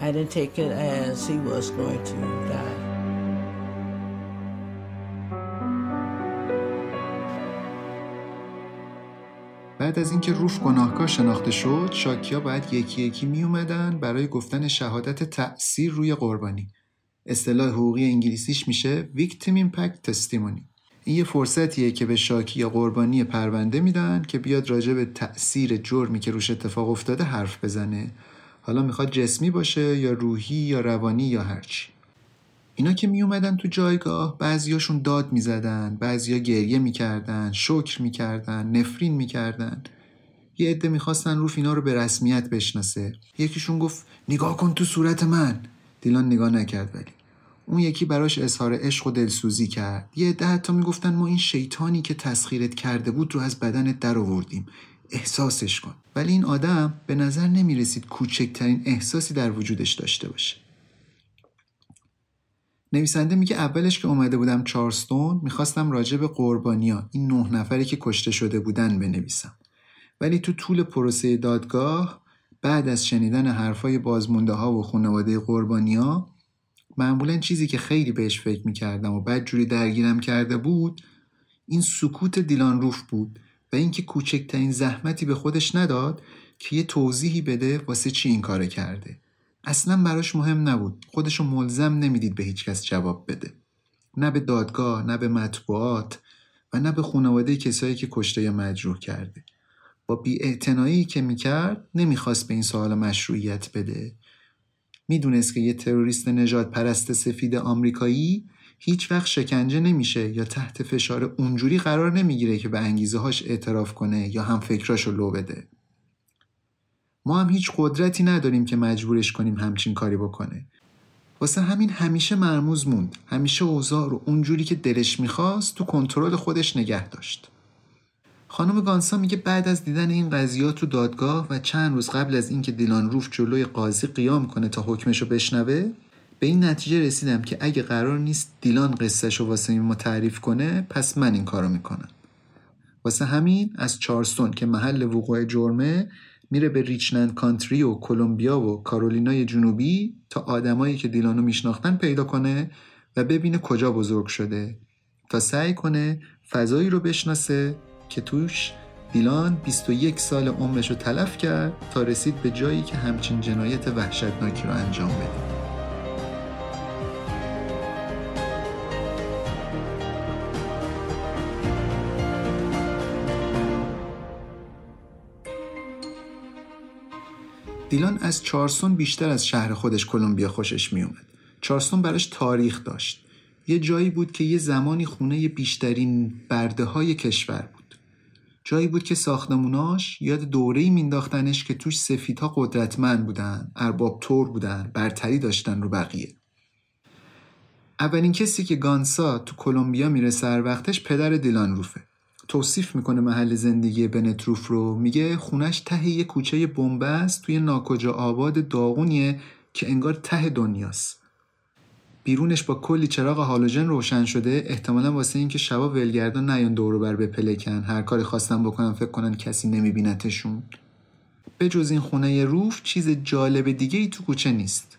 I 0.00 0.12
didn't 0.12 0.30
take 0.30 0.58
it 0.58 0.70
as 0.70 1.26
he 1.26 1.38
was 1.38 1.70
going 1.70 2.02
to 2.04 2.14
die. 2.48 2.83
بعد 9.84 9.98
از 9.98 10.10
اینکه 10.10 10.32
روف 10.32 10.60
گناهکار 10.60 11.06
شناخته 11.06 11.50
شد 11.50 11.88
شاکیا 11.92 12.40
باید 12.40 12.72
یکی 12.72 13.02
یکی 13.02 13.26
می 13.26 13.42
اومدن 13.42 13.98
برای 14.00 14.26
گفتن 14.26 14.68
شهادت 14.68 15.24
تأثیر 15.24 15.92
روی 15.92 16.14
قربانی. 16.14 16.68
اصطلاح 17.26 17.68
حقوقی 17.68 18.04
انگلیسیش 18.04 18.68
میشه 18.68 19.08
Victim 19.16 19.56
Impact 19.56 20.10
Testimony. 20.10 20.62
این 21.04 21.16
یه 21.16 21.24
فرصتیه 21.24 21.90
که 21.90 22.06
به 22.06 22.16
شاکی 22.16 22.60
یا 22.60 22.68
قربانی 22.68 23.24
پرونده 23.24 23.80
میدن 23.80 24.22
که 24.28 24.38
بیاد 24.38 24.70
راجع 24.70 24.92
به 24.92 25.04
تأثیر 25.04 25.76
جرمی 25.76 26.20
که 26.20 26.30
روش 26.30 26.50
اتفاق 26.50 26.90
افتاده 26.90 27.24
حرف 27.24 27.64
بزنه. 27.64 28.10
حالا 28.60 28.82
می‌خواد 28.82 29.10
جسمی 29.10 29.50
باشه 29.50 29.98
یا 29.98 30.12
روحی 30.12 30.56
یا 30.56 30.80
روانی 30.80 31.28
یا 31.28 31.42
هرچی. 31.42 31.93
اینا 32.74 32.92
که 32.92 33.06
می 33.06 33.22
اومدن 33.22 33.56
تو 33.56 33.68
جایگاه 33.68 34.38
بعضیاشون 34.38 35.02
داد 35.02 35.32
می‌زدن 35.32 35.96
بعضیا 36.00 36.38
گریه 36.38 36.78
می‌کردن 36.78 37.52
شکر 37.52 38.02
می‌کردن 38.02 38.66
نفرین 38.66 39.14
می‌کردن. 39.14 39.82
یه 40.58 40.70
عده 40.70 40.88
می‌خواستن 40.88 41.38
روف 41.38 41.54
اینا 41.56 41.72
رو 41.72 41.82
به 41.82 41.94
رسمیت 41.94 42.50
بشناسه. 42.50 43.14
یکیشون 43.38 43.78
گفت 43.78 44.06
نگاه 44.28 44.56
کن 44.56 44.74
تو 44.74 44.84
صورت 44.84 45.22
من. 45.22 45.60
دیلان 46.00 46.26
نگاه 46.26 46.50
نکرد 46.50 46.90
ولی. 46.94 47.04
اون 47.66 47.80
یکی 47.80 48.04
براش 48.04 48.38
اظهار 48.38 48.74
عشق 48.74 49.06
و 49.06 49.10
دلسوزی 49.10 49.66
کرد. 49.66 50.08
یه 50.16 50.28
عده 50.28 50.46
حتی 50.46 50.72
می‌گفتن 50.72 51.14
ما 51.14 51.26
این 51.26 51.38
شیطانی 51.38 52.02
که 52.02 52.14
تسخیرت 52.14 52.74
کرده 52.74 53.10
بود 53.10 53.34
رو 53.34 53.40
از 53.40 53.60
بدنت 53.60 54.00
در 54.00 54.18
آوردیم. 54.18 54.66
احساسش 55.10 55.80
کن. 55.80 55.94
ولی 56.16 56.32
این 56.32 56.44
آدم 56.44 56.94
به 57.06 57.14
نظر 57.14 57.46
نمی‌رسید 57.46 58.06
کوچکترین 58.06 58.82
احساسی 58.84 59.34
در 59.34 59.50
وجودش 59.52 59.92
داشته 59.92 60.28
باشه. 60.28 60.56
نویسنده 62.94 63.34
میگه 63.34 63.56
اولش 63.56 63.98
که 63.98 64.08
اومده 64.08 64.36
بودم 64.36 64.64
چارستون 64.64 65.40
می‌خواستم 65.42 65.90
راجع 65.90 66.16
به 66.16 66.28
قربانیا 66.28 67.08
این 67.12 67.26
نه 67.26 67.52
نفری 67.52 67.84
که 67.84 67.98
کشته 68.00 68.30
شده 68.30 68.60
بودن 68.60 68.98
بنویسم. 68.98 69.54
ولی 70.20 70.38
تو 70.38 70.52
طول 70.52 70.82
پروسه 70.82 71.36
دادگاه 71.36 72.22
بعد 72.62 72.88
از 72.88 73.06
شنیدن 73.06 73.46
حرفای 73.46 73.98
بازمونده 73.98 74.52
ها 74.52 74.72
و 74.72 74.82
خانواده 74.82 75.38
قربانیا 75.38 76.28
معمولا 76.96 77.38
چیزی 77.38 77.66
که 77.66 77.78
خیلی 77.78 78.12
بهش 78.12 78.40
فکر 78.40 78.66
می‌کردم 78.66 79.12
و 79.12 79.20
بعد 79.20 79.44
جوری 79.44 79.66
درگیرم 79.66 80.20
کرده 80.20 80.56
بود 80.56 81.00
این 81.66 81.80
سکوت 81.80 82.38
دیلان 82.38 82.80
روف 82.80 83.02
بود 83.02 83.40
و 83.72 83.76
اینکه 83.76 84.02
کوچکترین 84.02 84.72
زحمتی 84.72 85.26
به 85.26 85.34
خودش 85.34 85.74
نداد 85.74 86.22
که 86.58 86.76
یه 86.76 86.82
توضیحی 86.82 87.40
بده 87.42 87.78
واسه 87.78 88.10
چی 88.10 88.28
این 88.28 88.40
کار 88.40 88.66
کرده. 88.66 89.18
اصلا 89.66 90.02
براش 90.02 90.36
مهم 90.36 90.68
نبود. 90.68 91.06
خودشو 91.08 91.44
ملزم 91.44 91.92
نمی‌دید 91.98 92.34
به 92.34 92.44
هیچکس 92.44 92.84
جواب 92.84 93.24
بده. 93.28 93.52
نه 94.16 94.30
به 94.30 94.40
دادگاه 94.40 95.06
نه 95.06 95.16
به 95.16 95.28
مطبوعات 95.28 96.18
و 96.72 96.80
نه 96.80 96.92
به 96.92 97.02
خانواده 97.02 97.56
کسایی 97.56 97.94
که 97.94 98.08
کشته 98.10 98.42
یا 98.42 98.52
مجروح 98.52 98.98
کرده. 98.98 99.44
با 100.06 100.16
بی 100.16 101.04
که 101.04 101.20
می‌کرد 101.20 101.88
نمی‌خواست 101.94 102.48
به 102.48 102.54
این 102.54 102.62
سوال 102.62 102.94
مشروعیت 102.94 103.70
بده. 103.74 104.14
می‌دونست 105.08 105.54
که 105.54 105.60
یه 105.60 105.74
تروریست 105.74 106.28
نجات 106.28 106.70
پرست 106.70 107.12
سفید 107.12 107.54
آمریکایی 107.54 108.46
هیچ 108.78 109.12
وقت 109.12 109.26
شکنجه 109.26 109.80
نمیشه 109.80 110.36
یا 110.36 110.44
تحت 110.44 110.82
فشار 110.82 111.24
اونجوری 111.24 111.78
قرار 111.78 112.12
نمی‌گیره 112.12 112.58
که 112.58 112.68
به 112.68 112.78
انگیزه 112.78 113.18
هاش 113.18 113.42
اعتراف 113.42 113.94
کنه 113.94 114.34
یا 114.34 114.42
هم 114.42 114.60
فکراشو 114.60 115.12
لو 115.12 115.30
بده. 115.30 115.68
ما 117.26 117.40
هم 117.40 117.50
هیچ 117.50 117.70
قدرتی 117.76 118.22
نداریم 118.22 118.64
که 118.64 118.76
مجبورش 118.76 119.32
کنیم 119.32 119.58
همچین 119.58 119.94
کاری 119.94 120.16
بکنه. 120.16 120.64
واسه 121.40 121.60
همین 121.60 121.90
همیشه 121.90 122.36
مرموز 122.36 122.88
موند. 122.88 123.16
همیشه 123.26 123.64
اوضاع 123.64 124.10
رو 124.10 124.22
اونجوری 124.24 124.64
که 124.64 124.74
دلش 124.74 125.20
می‌خواست 125.20 125.74
تو 125.74 125.84
کنترل 125.84 126.36
خودش 126.36 126.76
نگه 126.76 127.08
داشت. 127.08 127.48
خانم 128.48 128.80
گانسا 128.80 129.16
میگه 129.16 129.36
بعد 129.36 129.68
از 129.68 129.84
دیدن 129.84 130.10
این 130.10 130.30
قضیات 130.30 130.74
تو 130.74 130.86
دادگاه 130.86 131.46
و 131.50 131.58
چند 131.58 131.94
روز 131.94 132.10
قبل 132.10 132.36
از 132.36 132.50
اینکه 132.50 132.72
دیلان 132.72 133.10
روف 133.10 133.28
جلوی 133.30 133.64
قاضی 133.64 134.06
قیام 134.06 134.46
کنه 134.46 134.68
تا 134.68 134.82
حکمش 134.82 135.22
رو 135.22 135.28
بشنوه 135.28 135.90
به 136.38 136.46
این 136.46 136.64
نتیجه 136.64 137.00
رسیدم 137.00 137.42
که 137.42 137.58
اگه 137.60 137.82
قرار 137.82 138.18
نیست 138.18 138.52
دیلان 138.60 138.94
قصهش 138.94 139.40
رو 139.40 139.46
واسه 139.46 139.78
ما 139.78 139.94
تعریف 139.94 140.40
کنه 140.40 140.86
پس 140.90 141.18
من 141.18 141.34
این 141.34 141.44
کارو 141.44 141.68
می‌کنم 141.68 142.08
واسه 143.04 143.24
همین 143.24 143.72
از 143.76 144.00
چارستون 144.00 144.50
که 144.50 144.66
محل 144.66 145.02
وقوع 145.02 145.44
جرمه 145.44 146.08
میره 146.50 146.68
به 146.68 146.82
ریچلند 146.82 147.34
کانتری 147.34 147.82
و 147.82 147.94
کلمبیا 147.94 148.60
و 148.60 148.82
کارولینای 148.82 149.44
جنوبی 149.44 150.14
تا 150.30 150.40
آدمایی 150.40 150.96
که 150.96 151.08
دیلانو 151.08 151.42
میشناختن 151.42 151.96
پیدا 151.96 152.24
کنه 152.24 152.70
و 153.16 153.24
ببینه 153.24 153.58
کجا 153.58 153.92
بزرگ 153.92 154.26
شده 154.26 154.78
تا 155.30 155.40
سعی 155.40 155.74
کنه 155.74 156.20
فضایی 156.50 156.90
رو 156.90 157.00
بشناسه 157.00 157.76
که 158.08 158.20
توش 158.20 158.72
دیلان 159.12 159.56
21 159.64 160.20
سال 160.20 160.48
عمرش 160.48 160.90
رو 160.90 160.96
تلف 160.96 161.38
کرد 161.38 161.72
تا 161.94 162.02
رسید 162.02 162.42
به 162.42 162.50
جایی 162.50 162.82
که 162.82 162.96
همچین 162.96 163.40
جنایت 163.40 163.88
وحشتناکی 163.88 164.62
رو 164.62 164.70
انجام 164.70 165.08
بده. 165.08 165.43
دیلان 177.94 178.18
از 178.18 178.44
چارسون 178.44 178.94
بیشتر 178.94 179.28
از 179.28 179.46
شهر 179.46 179.74
خودش 179.74 180.06
کلمبیا 180.06 180.48
خوشش 180.48 180.92
میومد. 180.92 181.26
چارسون 181.60 182.02
براش 182.02 182.26
تاریخ 182.26 182.84
داشت. 182.84 183.26
یه 183.66 183.78
جایی 183.78 184.10
بود 184.10 184.32
که 184.32 184.44
یه 184.44 184.58
زمانی 184.58 185.04
خونه 185.04 185.48
بیشترین 185.48 186.34
برده 186.48 186.84
های 186.84 187.14
کشور 187.14 187.68
بود. 187.74 187.98
جایی 188.64 188.88
بود 188.88 189.02
که 189.02 189.14
ساختموناش 189.14 190.22
یاد 190.22 190.40
دوره‌ای 190.40 190.90
مینداختنش 190.90 191.64
که 191.64 191.74
توش 191.74 192.00
سفیدها 192.00 192.52
قدرتمند 192.56 193.26
بودن، 193.26 193.72
ارباب 193.76 194.20
تور 194.20 194.48
بودن، 194.48 194.90
برتری 194.94 195.38
داشتن 195.38 195.82
رو 195.82 195.88
بقیه. 195.88 196.34
اولین 198.00 198.32
کسی 198.32 198.64
که 198.64 198.76
گانسا 198.76 199.38
تو 199.38 199.56
کلمبیا 199.56 200.08
میره 200.08 200.30
سر 200.30 200.62
وقتش 200.62 201.02
پدر 201.02 201.30
دیلان 201.30 201.76
روفه. 201.76 202.02
توصیف 202.48 202.96
می‌کنه 202.96 203.20
محل 203.20 203.54
زندگی 203.54 204.08
بنتروف 204.08 204.66
رو. 204.66 204.98
میگه 204.98 205.36
خونش 205.36 205.80
ته 205.80 206.08
یه 206.08 206.24
کوچه 206.24 206.66
بنبست 206.66 207.42
توی 207.42 207.58
ناکجا 207.58 208.12
آباد 208.12 208.68
داغونیه 208.68 209.40
که 209.72 209.90
انگار 209.90 210.14
ته 210.14 210.48
دنیاست. 210.48 211.20
بیرونش 212.24 212.62
با 212.62 212.74
کلی 212.74 213.06
چراغ 213.06 213.38
هالوژن 213.38 213.86
روشن 213.86 214.24
شده. 214.24 214.64
احتمالا 214.66 215.12
واسه 215.12 215.38
اینکه 215.38 215.58
شبا 215.58 215.90
ولگردان 215.90 216.50
نیان 216.50 216.74
دورو 216.74 216.98
بر 216.98 217.16
بپلکن. 217.16 217.82
هر 217.82 218.02
کاری 218.02 218.22
خواستن 218.22 218.62
بکنن 218.62 218.92
فکر 218.92 219.10
کنن 219.10 219.34
کسی 219.34 219.68
نمیبینتشون. 219.68 220.62
به 221.58 221.68
جز 221.68 221.90
این 221.90 222.00
خونه 222.00 222.44
روف 222.44 222.82
چیز 222.82 223.08
جالب 223.08 223.70
دیگه 223.72 223.98
ای 223.98 224.08
تو 224.08 224.24
کوچه 224.24 224.52
نیست. 224.52 224.98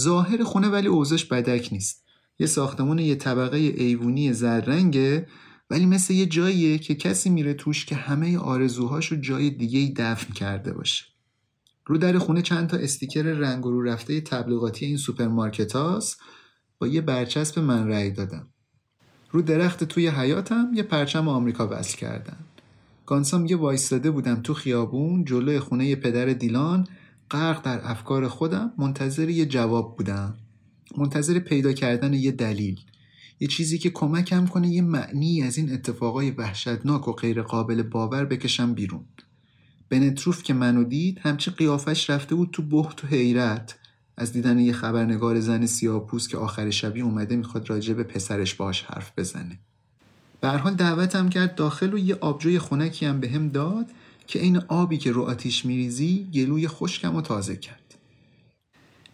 ظاهر 0.00 0.44
خونه 0.44 0.68
ولی 0.68 0.86
اوزش 0.86 1.24
بدک 1.24 1.68
نیست. 1.72 2.02
یه 2.38 2.46
ساختمون 2.46 2.98
یه 2.98 3.14
طبقه 3.14 3.56
ایوونی 3.56 4.32
زررنگه. 4.32 5.26
ولی 5.70 5.86
مثل 5.86 6.14
یه 6.14 6.26
جاییه 6.26 6.78
که 6.78 6.94
کسی 6.94 7.30
میره 7.30 7.54
توش 7.54 7.86
که 7.86 7.94
همه 7.94 8.38
آرزوهاشو 8.38 9.16
جای 9.16 9.50
دیگه 9.50 9.78
ای 9.78 9.92
دفن 9.96 10.32
کرده 10.32 10.72
باشه. 10.72 11.04
رو 11.86 11.98
در 11.98 12.18
خونه 12.18 12.42
چند 12.42 12.68
تا 12.68 12.76
استیکر 12.76 13.22
رنگ 13.22 13.64
رو 13.64 13.82
رفته 13.82 14.20
تبلیغاتی 14.20 14.86
این 14.86 14.96
سوپرمارکت 14.96 15.72
هاست 15.72 16.20
با 16.78 16.86
یه 16.86 17.00
برچسب 17.00 17.58
من 17.58 17.88
رأی 17.88 18.10
دادم. 18.10 18.46
رو 19.30 19.42
درخت 19.42 19.84
توی 19.84 20.08
حیاتم 20.08 20.70
یه 20.74 20.82
پرچم 20.82 21.28
آمریکا 21.28 21.68
وصل 21.70 21.96
کردن. 21.96 22.36
گانسام 23.06 23.46
یه 23.46 23.56
وایستاده 23.56 24.10
بودم 24.10 24.42
تو 24.42 24.54
خیابون 24.54 25.24
جلوی 25.24 25.60
خونه 25.60 25.96
پدر 25.96 26.26
دیلان. 26.26 26.86
غرق 27.30 27.62
در 27.62 27.80
افکار 27.90 28.28
خودم 28.28 28.72
منتظر 28.78 29.28
یه 29.28 29.46
جواب 29.46 29.96
بودم. 29.96 30.34
منتظر 30.96 31.38
پیدا 31.38 31.72
کردن 31.72 32.14
یه 32.14 32.30
دلیل. 32.30 32.80
یه 33.40 33.48
چیزی 33.48 33.78
که 33.78 33.90
کمکم 33.90 34.46
کنه 34.46 34.68
یه 34.68 34.82
معنی 34.82 35.42
از 35.42 35.58
این 35.58 35.72
اتفاقای 35.72 36.30
وحشتناک 36.30 37.08
و 37.08 37.12
غیر 37.12 37.42
قابل 37.42 37.82
باور 37.82 38.24
بکشم 38.24 38.74
بیرون. 38.74 39.04
بنتروف 39.88 40.42
که 40.42 40.54
منو 40.54 40.84
دید 40.84 41.18
همچی 41.18 41.50
قیافش 41.50 42.10
رفته 42.10 42.34
بود 42.34 42.50
تو 42.52 42.62
بحت 42.62 43.04
و 43.04 43.06
حیرت. 43.06 43.78
از 44.16 44.32
دیدن 44.32 44.58
یه 44.58 44.72
خبرنگار 44.72 45.40
زن 45.40 45.66
سیاپوس 45.66 46.28
که 46.28 46.36
آخر 46.36 46.70
شبی 46.70 47.00
اومده 47.00 47.36
می‌خواد 47.36 47.70
راجع 47.70 47.94
به 47.94 48.02
پسرش 48.02 48.54
باش 48.54 48.82
حرف 48.82 49.12
بزنه. 49.16 49.58
به 50.40 50.48
حال 50.48 50.74
دعوتم 50.74 51.28
کرد 51.28 51.54
داخل 51.54 51.94
و 51.94 51.98
یه 51.98 52.14
آبجوی 52.14 52.58
خونکی 52.58 53.06
هم 53.06 53.20
به 53.20 53.28
هم 53.28 53.48
داد 53.48 53.86
که 54.26 54.42
این 54.42 54.56
آبی 54.68 54.98
که 54.98 55.12
رو 55.12 55.22
آتیش 55.22 55.64
میریزی 55.64 56.28
گلوی 56.34 56.68
خشکم 56.68 57.16
و 57.16 57.20
تازه 57.20 57.56
کرد. 57.56 57.94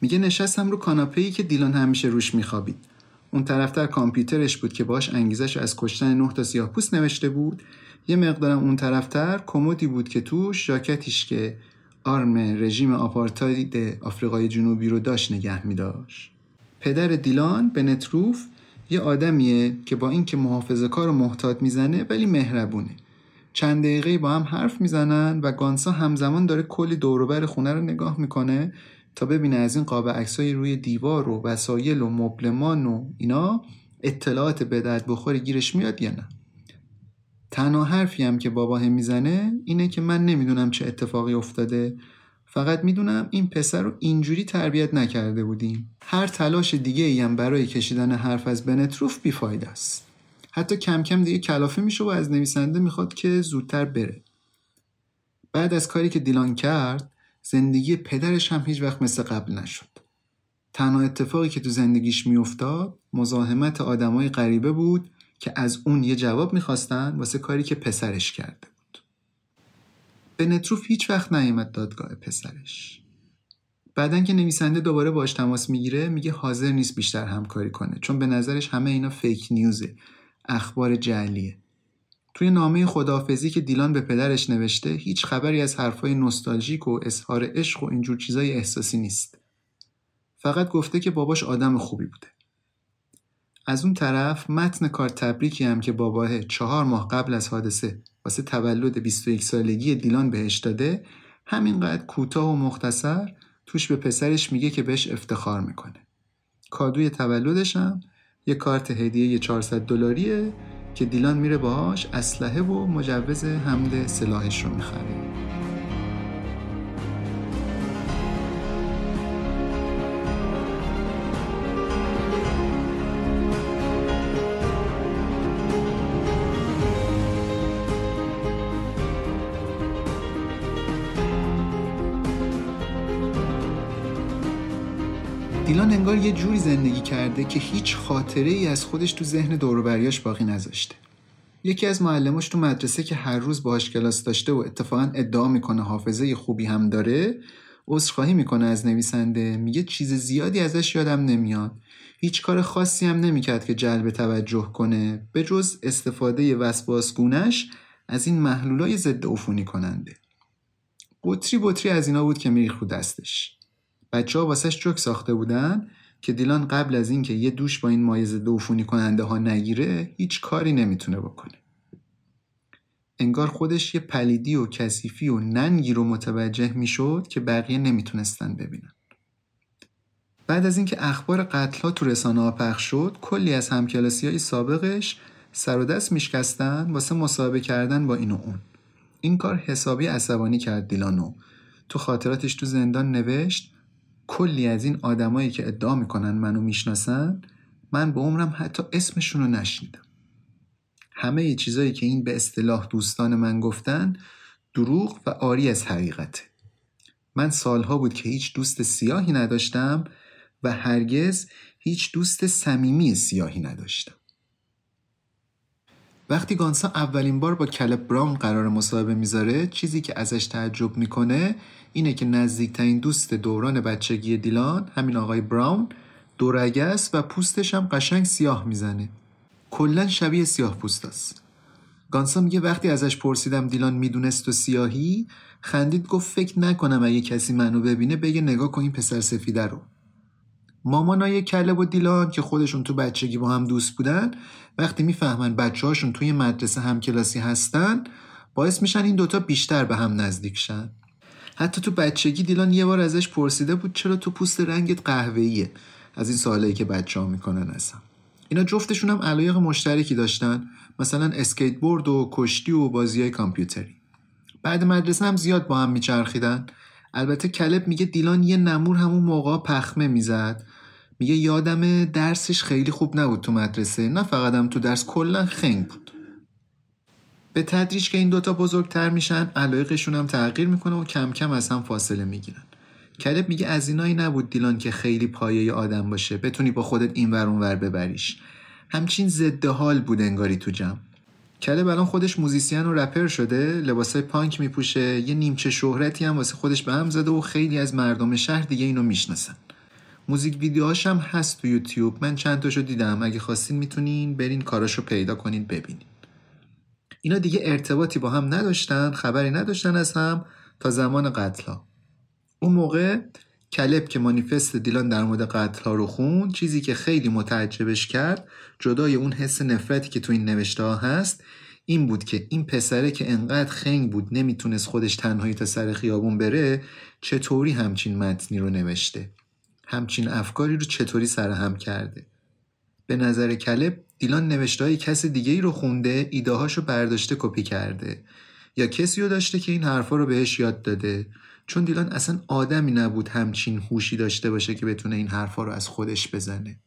میگه 0.01 0.19
نشستم 0.19 0.71
رو 0.71 0.77
کاناپه‌ای 0.77 1.31
که 1.31 1.43
دیلان 1.43 1.73
همیشه 1.73 2.09
روش 2.09 2.35
میخوابید. 2.35 2.94
اون 3.35 3.45
طرفتر 3.45 3.87
کامپیوترش 3.87 4.57
بود 4.57 4.73
که 4.73 4.85
باش 4.85 5.15
انگیزش 5.15 5.57
از 5.57 5.77
کشتن 5.77 6.17
نه 6.17 6.29
تا 6.29 6.43
سیاهپوست 6.43 6.95
نوشته 6.95 7.29
بود. 7.29 7.63
یه 8.09 8.17
مقدارم 8.17 8.59
اون 8.59 8.77
طرفتر 8.77 9.41
کمدی 9.47 9.87
بود 9.87 10.09
که 10.09 10.21
توش 10.21 10.67
ژاکتیش 10.67 11.27
که 11.27 11.57
آرم 12.05 12.37
رژیم 12.37 12.93
آپارتاید 12.93 13.99
آفریقای 14.01 14.49
جنوبی 14.49 14.89
رو 14.89 14.99
داشت 14.99 15.33
نگه 15.33 15.67
می 15.67 15.75
داشت. 15.75 16.31
پدر 16.81 17.09
دیلان 17.09 17.69
بنتروف 17.69 18.45
یه 18.91 19.01
آدمیه 19.01 19.77
که 19.87 19.97
با 19.97 20.11
اینکه 20.11 20.37
محافظه 20.37 20.89
کار 20.89 21.09
و 21.09 21.13
محتاط 21.13 21.63
می‌زنه 21.63 22.07
ولی 22.11 22.27
مهربونه. 22.27 22.91
چند 23.53 23.85
دقیقه 23.85 24.19
با 24.19 24.31
هم 24.31 24.43
حرف 24.43 24.81
می‌زنن 24.81 25.41
و 25.41 25.53
گانسا 25.53 25.91
همزمان 25.91 26.47
داره 26.47 26.63
کلی 26.63 26.97
دوروبر 26.97 27.47
خونه 27.47 27.73
رو 27.73 27.81
نگاه 27.81 28.21
می‌کنه. 28.21 28.73
تا 29.17 29.27
ببینه 29.27 29.57
از 29.57 29.77
این 29.77 29.85
قاب 29.85 30.09
عکسای 30.09 30.53
روی 30.53 30.77
دیوار 30.77 31.29
و 31.29 31.43
وسایل 31.45 32.03
و 32.03 32.11
مبلمان 32.11 32.87
و 32.87 33.13
اینا 33.19 33.63
اطلاعات 34.03 34.63
بدعت 34.63 35.07
بخوری 35.07 35.41
گیرش 35.41 35.75
میاد 35.75 36.03
یا 36.03 36.11
نه. 36.11 36.29
تنها 37.51 37.85
حرفی 37.85 38.23
هم 38.23 38.39
که 38.39 38.51
باباه 38.51 38.89
می‌زنه 38.89 39.53
اینه 39.65 39.89
که 39.89 40.01
من 40.01 40.25
نمی‌دونم 40.27 40.71
چه 40.71 40.87
اتفاقی 40.87 41.35
افتاده. 41.35 41.97
فقط 42.47 42.85
می‌دونم 42.85 43.29
این 43.31 43.47
پسر 43.47 43.83
رو 43.83 43.93
اینجوری 43.99 44.45
تربیت 44.45 44.95
نکرده 44.95 45.45
بودیم. 45.45 45.97
هر 46.03 46.27
تلاش 46.27 46.75
دیگه 46.75 47.05
ای 47.05 47.21
هم 47.21 47.37
برای 47.37 47.67
کشیدن 47.67 48.13
حرف 48.13 48.47
از 48.47 48.65
بنتروف 48.65 49.23
بیفاید 49.23 49.65
است. 49.65 50.07
حتی 50.53 50.77
کم 50.77 51.03
کم 51.03 51.25
دیگه 51.25 51.39
کلافه 51.39 51.83
میشه 51.83 52.05
و 52.05 52.09
از 52.09 52.31
نویسنده 52.31 52.79
می‌خواد 52.79 53.15
که 53.15 53.41
زودتر 53.41 53.85
بره. 53.85 54.23
بعد 55.53 55.75
از 55.75 55.89
کاری 55.89 56.09
که 56.09 56.19
دیلان 56.19 56.55
کرد 56.55 57.11
زندگی 57.47 57.97
پدرش 57.97 58.53
هم 58.53 58.63
هیچ 58.67 58.83
وقت 58.83 59.03
مثل 59.03 59.23
قبل 59.23 59.53
نشد. 59.53 59.87
تنها 60.73 61.01
اتفاقی 61.01 61.49
که 61.49 61.61
تو 61.61 61.71
زندگیش 61.71 62.27
میافتاد 62.27 62.99
مزاحمت 63.13 63.81
آدمای 63.81 64.29
غریبه 64.29 64.73
بود 64.73 65.11
که 65.39 65.53
از 65.57 65.79
اون 65.87 66.05
یه 66.05 66.17
جواب 66.17 66.53
می‌خواستن 66.53 67.17
واسه 67.17 67.39
کاری 67.39 67.63
که 67.63 67.75
پسرش 67.75 68.33
کرده 68.33 68.69
بود. 68.77 68.99
بنتروف 70.37 70.87
هیچ 70.87 71.11
وقت 71.11 71.33
نیامد 71.33 71.73
دادگاه 71.73 72.15
پسرش. 72.15 73.01
بعدا 73.95 74.21
که 74.21 74.33
نویسنده 74.33 74.81
دوباره 74.81 75.11
باش 75.11 75.33
تماس 75.33 75.71
می‌گیره 75.71 76.09
میگه 76.09 76.33
حاضر 76.33 76.73
نیست 76.73 76.95
بیشتر 76.95 77.27
همکاری 77.27 77.71
کنه 77.71 77.99
چون 78.01 78.19
به 78.19 78.27
نظرش 78.27 78.69
همه 78.69 78.91
اینا 78.91 79.11
فیک 79.11 79.49
نیوزه 79.51 79.97
اخبار 80.49 80.97
جعلیه. 80.97 81.59
توی 82.35 82.51
نامه 82.51 82.87
خداحافظی 82.87 83.51
که 83.51 83.61
دیلان 83.61 83.93
به 83.93 84.01
پدرش 84.01 84.51
نوشته 84.51 84.91
هیچ 84.91 85.27
خبری 85.27 85.61
از 85.61 85.77
حرفای 85.77 86.15
نوستالژیک 86.15 86.89
و 86.89 87.01
اظهار 87.03 87.51
عشق 87.55 87.83
و 87.83 87.91
اینجور 87.91 88.17
چیزای 88.17 88.53
احساسی 88.53 88.99
نیست. 88.99 89.39
فقط 90.37 90.69
گفته 90.69 91.01
که 91.01 91.11
باباش 91.11 91.45
آدم 91.45 91.79
خوبی 91.79 92.07
بوده. 92.07 92.27
از 93.67 93.85
اون 93.85 93.95
طرف 93.95 94.51
متن 94.51 94.89
کار 94.89 95.09
تبریکی 95.09 95.65
هم 95.65 95.81
که 95.81 95.93
باباه 95.93 96.43
چهار 96.43 96.85
ماه 96.85 97.09
قبل 97.09 97.35
از 97.35 97.49
حادثه 97.49 98.03
واسه 98.25 98.43
تولد 98.43 98.99
21 98.99 99.45
سالگی 99.45 99.95
دیلان 99.95 100.31
بهش 100.31 100.59
داده 100.59 101.05
همینقدر 101.47 102.03
کوتاه 102.03 102.51
و 102.53 102.57
مختصر 102.57 103.33
توش 103.67 103.87
به 103.87 103.97
پسرش 103.97 104.53
میگه 104.53 104.71
که 104.71 104.83
بهش 104.83 105.09
افتخار 105.09 105.61
می‌کنه. 105.61 106.07
کادوی 106.71 107.11
تولدش 107.11 107.77
هم 107.77 108.01
یه 108.47 108.55
کارت 108.55 108.91
هدیه 108.91 109.39
400 109.39 109.81
دلاریه 109.81 110.53
که 110.95 111.05
دیلان 111.05 111.39
میره 111.39 111.59
باهاش 111.59 112.07
اسلحه 112.13 112.63
و 112.63 112.87
مجوز 112.87 113.45
حمل 113.45 114.07
سلاحش 114.07 114.65
رو 114.65 114.75
می‌خره. 114.75 115.15
یه 136.17 136.33
جوری 136.33 136.59
زندگی 136.59 137.01
کرده 137.01 137.45
که 137.45 137.61
هیچ 137.61 137.97
خاطره 137.97 138.51
ای 138.51 138.67
از 138.67 138.85
خودش 138.85 139.13
تو 139.13 139.25
ذهن 139.25 139.57
دوروبریاش 139.57 140.21
باقی 140.21 140.45
نذاشته. 140.45 140.95
یکی 141.65 141.87
از 141.87 142.03
معلماش 142.03 142.49
تو 142.49 142.59
مدرسه 142.59 143.03
که 143.03 143.15
هر 143.15 143.39
روز 143.39 143.63
باهاش 143.63 143.91
کلاس 143.91 144.25
داشته 144.25 144.53
و 144.53 144.57
اتفاقا 144.57 145.11
ادعا 145.15 145.49
می‌کنه 145.49 145.83
حافظه 145.83 146.35
خوبی 146.35 146.65
هم 146.65 146.91
داره 146.91 147.41
عذرخواهی 147.89 148.35
می‌کنه 148.35 148.67
از 148.67 148.87
نویسنده. 148.87 149.57
میگه 149.57 149.83
چیز 149.83 150.15
زیادی 150.15 150.61
ازش 150.61 150.95
یادم 150.95 151.25
نمیاد. 151.25 151.73
هیچ 152.19 152.43
کار 152.43 152.63
خاصی 152.63 153.07
هم 153.07 153.21
نمی‌کرد 153.21 153.65
که 153.65 153.75
جلب 153.75 154.11
توجه 154.11 154.73
کنه. 154.73 155.29
به 155.33 155.45
جز 155.45 155.79
استفاده 155.83 156.57
وسواسگونش 156.57 157.71
از 158.09 158.27
این 158.27 158.41
محلولای 158.41 158.97
ضد 158.97 159.27
عفونی 159.27 159.65
کننده. 159.65 160.17
بطری 161.25 161.61
بطری 161.63 161.93
از 161.93 162.07
اینا 162.07 162.25
بود 162.25 162.39
که 162.39 162.51
میریخ 162.51 162.79
رو 162.79 162.87
دستش. 162.87 163.59
بچه 164.13 164.39
ها 164.39 164.47
واسش 164.47 164.79
جوک 164.79 164.99
ساخته 164.99 165.35
بودن. 165.35 165.89
که 166.25 166.33
دیلان 166.33 166.69
قبل 166.69 166.95
از 166.95 167.11
اینکه 167.11 167.35
یه 167.35 167.51
دوش 167.51 167.79
با 167.79 167.89
این 167.89 168.03
مایه 168.03 168.25
ضد 168.25 168.49
عفونی 168.49 168.85
کننده 168.85 169.23
ها 169.23 169.39
نگیره 169.39 170.15
هیچ 170.17 170.41
کاری 170.41 170.73
نمی‌تونه 170.73 171.21
بکنه. 171.21 171.53
انگار 173.19 173.49
خودش 173.49 173.95
یه 173.95 174.01
پلیدی 174.01 174.55
و 174.55 174.67
کثیفی 174.67 175.29
و 175.29 175.39
ننگی 175.39 175.95
رو 175.95 176.05
متوجه 176.05 176.73
می‌شد 176.73 177.27
که 177.29 177.41
بقیه 177.41 177.79
نمی‌تونستن 177.79 178.55
ببینن. 178.55 178.93
بعد 180.47 180.67
از 180.67 180.77
اینکه 180.77 181.05
اخبار 181.05 181.43
قتل 181.43 181.83
ها 181.83 181.91
تو 181.91 182.05
رسانه 182.05 182.41
ها 182.41 182.51
پخش 182.51 182.83
شد 182.83 183.17
کلی 183.21 183.55
از 183.55 183.69
همکلاسی 183.69 184.27
های 184.27 184.39
سابقش 184.39 185.21
سر 185.53 185.79
و 185.79 185.85
دست 185.85 186.13
میشکستن 186.13 186.91
واسه 186.91 187.15
مصاحبه 187.15 187.61
کردن 187.61 188.07
با 188.07 188.15
این 188.15 188.31
و 188.31 188.39
اون. 188.45 188.59
این 189.21 189.39
کار 189.39 189.57
حسابی 189.57 190.07
عصبانی 190.07 190.59
کرد 190.59 190.89
دیلانو 190.89 191.33
تو 191.89 191.99
خاطراتش 191.99 192.55
تو 192.55 192.67
زندان 192.67 193.13
نوشت 193.13 193.74
کلی 194.27 194.67
از 194.67 194.85
این 194.85 194.99
آدمایی 195.03 195.51
که 195.51 195.69
ادعا 195.69 195.95
می‌کنن 195.95 196.31
منو 196.31 196.61
می‌شناسن 196.61 197.43
من 197.93 198.13
به 198.13 198.21
عمرم 198.21 198.55
حتی 198.57 198.83
اسمشون 198.93 199.43
رو 199.43 199.49
نشنیدم. 199.49 200.03
همه 201.13 201.55
چیزایی 201.55 201.93
که 201.93 202.07
این 202.07 202.25
به 202.25 202.37
اصطلاح 202.37 202.87
دوستان 202.87 203.35
من 203.35 203.61
گفتن 203.61 204.17
دروغ 204.75 205.21
و 205.27 205.31
آری 205.31 205.69
از 205.71 205.87
حقیقته. 205.87 206.43
من 207.35 207.51
سالها 207.51 207.99
بود 207.99 208.15
که 208.15 208.29
هیچ 208.29 208.55
دوست 208.55 208.83
سیاهی 208.83 209.33
نداشتم 209.33 210.05
و 210.63 210.73
هرگز 210.73 211.47
هیچ 211.79 212.13
دوست 212.13 212.47
صمیمی 212.47 213.15
سیاهی 213.15 213.61
نداشتم. 213.61 214.15
وقتی 216.29 216.55
گانسا 216.55 216.89
اولین 216.89 217.41
بار 217.41 217.55
با 217.55 217.67
کلب 217.67 218.09
براون 218.09 218.35
قرار 218.35 218.69
مصاحبه 218.69 219.15
می‌ذاره 219.15 219.67
چیزی 219.67 220.01
که 220.01 220.19
ازش 220.19 220.47
تعجب 220.47 220.97
می‌کنه 220.97 221.55
اینه 221.93 222.15
که 222.15 222.25
نزدیکترین 222.25 222.99
دوست 222.99 223.35
دوران 223.35 223.81
بچگی 223.81 224.37
دیلان 224.37 224.89
همین 224.95 225.17
آقای 225.17 225.41
براون 225.41 225.89
دورگه 226.39 226.85
است 226.85 227.15
و 227.15 227.23
پوستش 227.23 227.75
هم 227.75 227.89
قشنگ 227.93 228.25
سیاه 228.25 228.65
می‌زنه 228.65 229.09
کلا 229.71 230.09
شبیه 230.09 230.45
سیاه 230.45 230.79
پوست 230.79 231.05
است. 231.05 231.43
گانسا 232.11 232.41
میگه 232.41 232.61
وقتی 232.61 232.89
ازش 232.89 233.17
پرسیدم 233.17 233.69
دیلان 233.69 233.95
می‌دونست 233.95 234.49
و 234.49 234.53
سیاهی 234.53 235.27
خندید 235.61 236.07
گفت 236.07 236.31
فکر 236.33 236.59
نکنم 236.59 237.03
اگه 237.03 237.21
کسی 237.21 237.53
منو 237.53 237.81
ببینه 237.81 238.17
بگه 238.17 238.41
نگاه 238.41 238.71
کن 238.71 238.83
این 238.83 238.93
پسر 238.93 239.21
سفیده 239.21 239.67
رو 239.67 239.81
مامانای 240.85 241.43
کلب 241.43 241.79
و 241.79 241.85
دیلان 241.85 242.31
که 242.31 242.43
خودشون 242.43 242.83
تو 242.83 242.95
بچگی 242.95 243.39
با 243.39 243.49
هم 243.49 243.65
دوست 243.65 243.97
بودن 243.97 244.31
وقتی 244.79 245.03
می‌فهمن 245.03 245.55
بچه 245.55 245.87
هاشون 245.87 246.13
توی 246.13 246.33
مدرسه 246.33 246.81
همکلاسی 246.81 247.39
هستن 247.39 248.05
باعث 248.55 248.83
میشن 248.83 249.05
این 249.05 249.17
دوتا 249.17 249.41
بیشتر 249.41 249.85
به 249.85 249.97
هم 249.97 250.21
نزدیک 250.21 250.59
شن. 250.59 250.91
حتی 251.57 251.81
تو 251.81 251.91
بچگی 251.91 252.43
دیلان 252.43 252.73
یه 252.73 252.87
بار 252.87 253.01
ازش 253.01 253.29
پرسیده 253.29 253.75
بود 253.75 253.93
چرا 253.93 254.17
تو 254.17 254.31
پوست 254.31 254.61
رنگت 254.61 255.01
قهوه‌ایه؟ 255.05 255.71
از 256.17 256.29
این 256.29 256.39
سوالایی 256.39 256.73
که 256.73 256.85
بچه 256.85 257.21
ها 257.21 257.27
می‌کنن 257.27 257.71
اصلا. 257.71 258.01
اینا 258.49 258.65
جفتشون 258.65 259.11
هم 259.11 259.19
علایق 259.19 259.57
مشترکی 259.57 260.15
داشتن 260.15 260.65
مثلا 260.99 261.25
اسکیت 261.25 261.81
بورد 261.81 262.09
و 262.09 262.29
کشتی 262.33 262.73
و 262.73 262.89
بازی 262.89 263.21
های 263.21 263.31
کامپیوتری. 263.31 263.95
بعد 264.63 264.85
مدرسه 264.85 265.25
هم 265.25 265.37
زیاد 265.37 265.67
با 265.67 265.79
هم 265.79 265.91
میچرخیدن. 265.91 266.67
البته 267.15 267.49
کلب 267.49 267.89
میگه 267.89 268.07
دیلان 268.07 268.43
یه 268.43 268.57
نمور 268.57 268.97
همون 268.97 269.23
موقع 269.23 269.59
پخمه 269.59 270.09
می‌زد. 270.09 270.67
میگه 271.19 271.35
یادم 271.35 272.05
درسش 272.05 272.63
خیلی 272.63 272.91
خوب 272.91 273.21
نبود 273.21 273.41
تو 273.41 273.53
مدرسه. 273.53 274.09
نه 274.09 274.23
فقط 274.23 274.55
هم 274.55 274.69
تو 274.69 274.81
درس 274.81 275.05
کلا 275.05 275.47
خنگ 275.47 275.87
بود. 275.87 276.11
به 277.53 277.63
تدریج 277.63 278.11
که 278.11 278.19
این 278.19 278.29
دوتا 278.29 278.53
بزرگتر 278.53 279.11
میشن 279.11 279.51
علایقشون 279.57 280.15
هم 280.15 280.27
تغییر 280.27 280.69
می‌کنه 280.69 280.95
و 280.95 281.05
کم 281.05 281.33
کم 281.33 281.51
از 281.51 281.69
هم 281.69 281.83
فاصله 281.83 282.25
می‌گیرن. 282.25 282.63
کلب 283.21 283.49
میگه 283.49 283.67
از 283.67 283.89
اینایی 283.89 284.15
نبود 284.15 284.51
دیلان 284.51 284.79
که 284.79 284.91
خیلی 284.91 285.27
پایه 285.27 285.73
آدم 285.73 286.11
باشه. 286.11 286.37
بتونی 286.37 286.71
با 286.71 286.83
خودت 286.83 287.11
این 287.15 287.31
ور 287.31 287.49
ور 287.49 287.77
ببریش. 287.77 288.37
همچین 288.89 289.29
ضد 289.29 289.67
حال 289.67 290.01
بود 290.01 290.21
انگاری 290.21 290.57
تو 290.57 290.71
جمع. 290.71 290.97
کلب 291.63 291.87
الان 291.87 292.05
خودش 292.05 292.39
موزیسین 292.39 292.87
و 292.87 292.93
رپر 292.93 293.27
شده 293.27 293.73
لباسای 293.73 294.23
پانک 294.23 294.61
میپوشه 294.61 295.21
یه 295.21 295.35
نیمچه 295.35 295.71
شهرتی 295.71 296.25
هم 296.25 296.37
واسه 296.37 296.55
خودش 296.55 296.83
به 296.83 296.93
هم 296.93 297.11
زده 297.11 297.31
و 297.31 297.41
خیلی 297.41 297.79
از 297.79 297.95
مردم 297.95 298.37
شهر 298.37 298.63
دیگه 298.63 298.85
اینو 298.85 299.03
می‌شناسن. 299.03 299.55
موزیک 300.29 300.59
ویدیوهاش 300.61 301.07
هم 301.07 301.17
هست 301.17 301.61
تو 301.61 301.67
یوتیوب. 301.67 302.19
من 302.21 302.35
چند 302.35 302.61
تاشو 302.61 302.81
دیدم. 302.81 303.23
اگه 303.23 303.39
خواستین 303.39 303.77
می‌تونین 303.77 304.37
برین 304.37 304.63
کاراشو 304.63 305.03
پیدا 305.03 305.35
کنین 305.35 305.65
ببینین. 305.65 306.07
اینا 307.21 307.39
دیگه 307.39 307.61
ارتباطی 307.63 308.19
با 308.19 308.31
هم 308.31 308.55
نداشتن 308.55 309.11
خبری 309.11 309.51
نداشتن 309.51 309.97
از 309.97 310.13
هم 310.13 310.45
تا 310.81 310.91
زمان 310.91 311.31
قتلها 311.31 311.89
اون 312.59 312.73
موقع 312.73 313.21
کلب 313.73 314.09
که 314.09 314.19
مانیفست 314.19 314.77
دیلان 314.77 315.09
در 315.09 315.25
مورد 315.25 315.43
قتل 315.43 315.85
ها 315.85 315.95
رو 315.95 316.07
خون 316.07 316.51
چیزی 316.51 316.81
که 316.81 316.95
خیلی 316.95 317.29
متعجبش 317.29 318.07
کرد 318.07 318.49
جدای 318.79 319.15
اون 319.15 319.33
حس 319.33 319.63
نفرتی 319.63 320.09
که 320.09 320.21
تو 320.21 320.33
این 320.33 320.45
نوشته 320.45 320.83
ها 320.83 320.97
هست 320.97 321.45
این 321.85 322.07
بود 322.07 322.25
که 322.25 322.47
این 322.49 322.67
پسره 322.67 323.11
که 323.11 323.33
انقدر 323.33 323.71
خنگ 323.71 324.13
بود 324.13 324.29
نمی‌تونست 324.33 324.87
خودش 324.87 325.17
تنهایی 325.17 325.55
تا 325.55 325.65
سر 325.65 325.93
خیابون 325.93 326.39
بره 326.39 326.83
چطوری 327.21 327.71
همچین 327.71 328.19
متنی 328.19 328.59
رو 328.59 328.71
نوشته؟ 328.71 329.31
همچین 329.87 330.29
افکاری 330.29 330.77
رو 330.77 330.85
چطوری 330.85 331.27
سرهم 331.27 331.77
کرده؟ 331.77 332.27
به 333.07 333.17
نظر 333.17 333.55
کلب 333.55 334.05
دیلان 334.19 334.49
نوشته 334.49 334.85
های 334.85 334.97
کس 334.97 335.27
دیگه 335.27 335.53
ای 335.53 335.61
رو 335.61 335.73
خونده 335.73 336.29
ایده 336.31 336.53
هاشو 336.53 336.83
برداشته 336.83 337.37
کپی 337.39 337.63
کرده. 337.63 338.25
یا 338.77 338.87
کسی 338.87 339.23
رو 339.23 339.29
داشته 339.29 339.59
که 339.59 339.73
این 339.73 339.85
حرفا 339.85 340.17
رو 340.17 340.27
بهش 340.27 340.61
یاد 340.61 340.83
داده. 340.83 341.27
چون 341.67 341.85
دیلان 341.85 342.13
اصلا 342.13 342.41
آدمی 342.49 342.93
نبود 342.93 343.29
همچین 343.29 343.79
هوشی 343.79 344.17
داشته 344.17 344.51
باشه 344.51 344.75
که 344.75 344.87
بتونه 344.87 345.17
این 345.17 345.29
حرفا 345.29 345.63
رو 345.65 345.73
از 345.73 345.89
خودش 345.89 346.35
بزنه. 346.35 346.81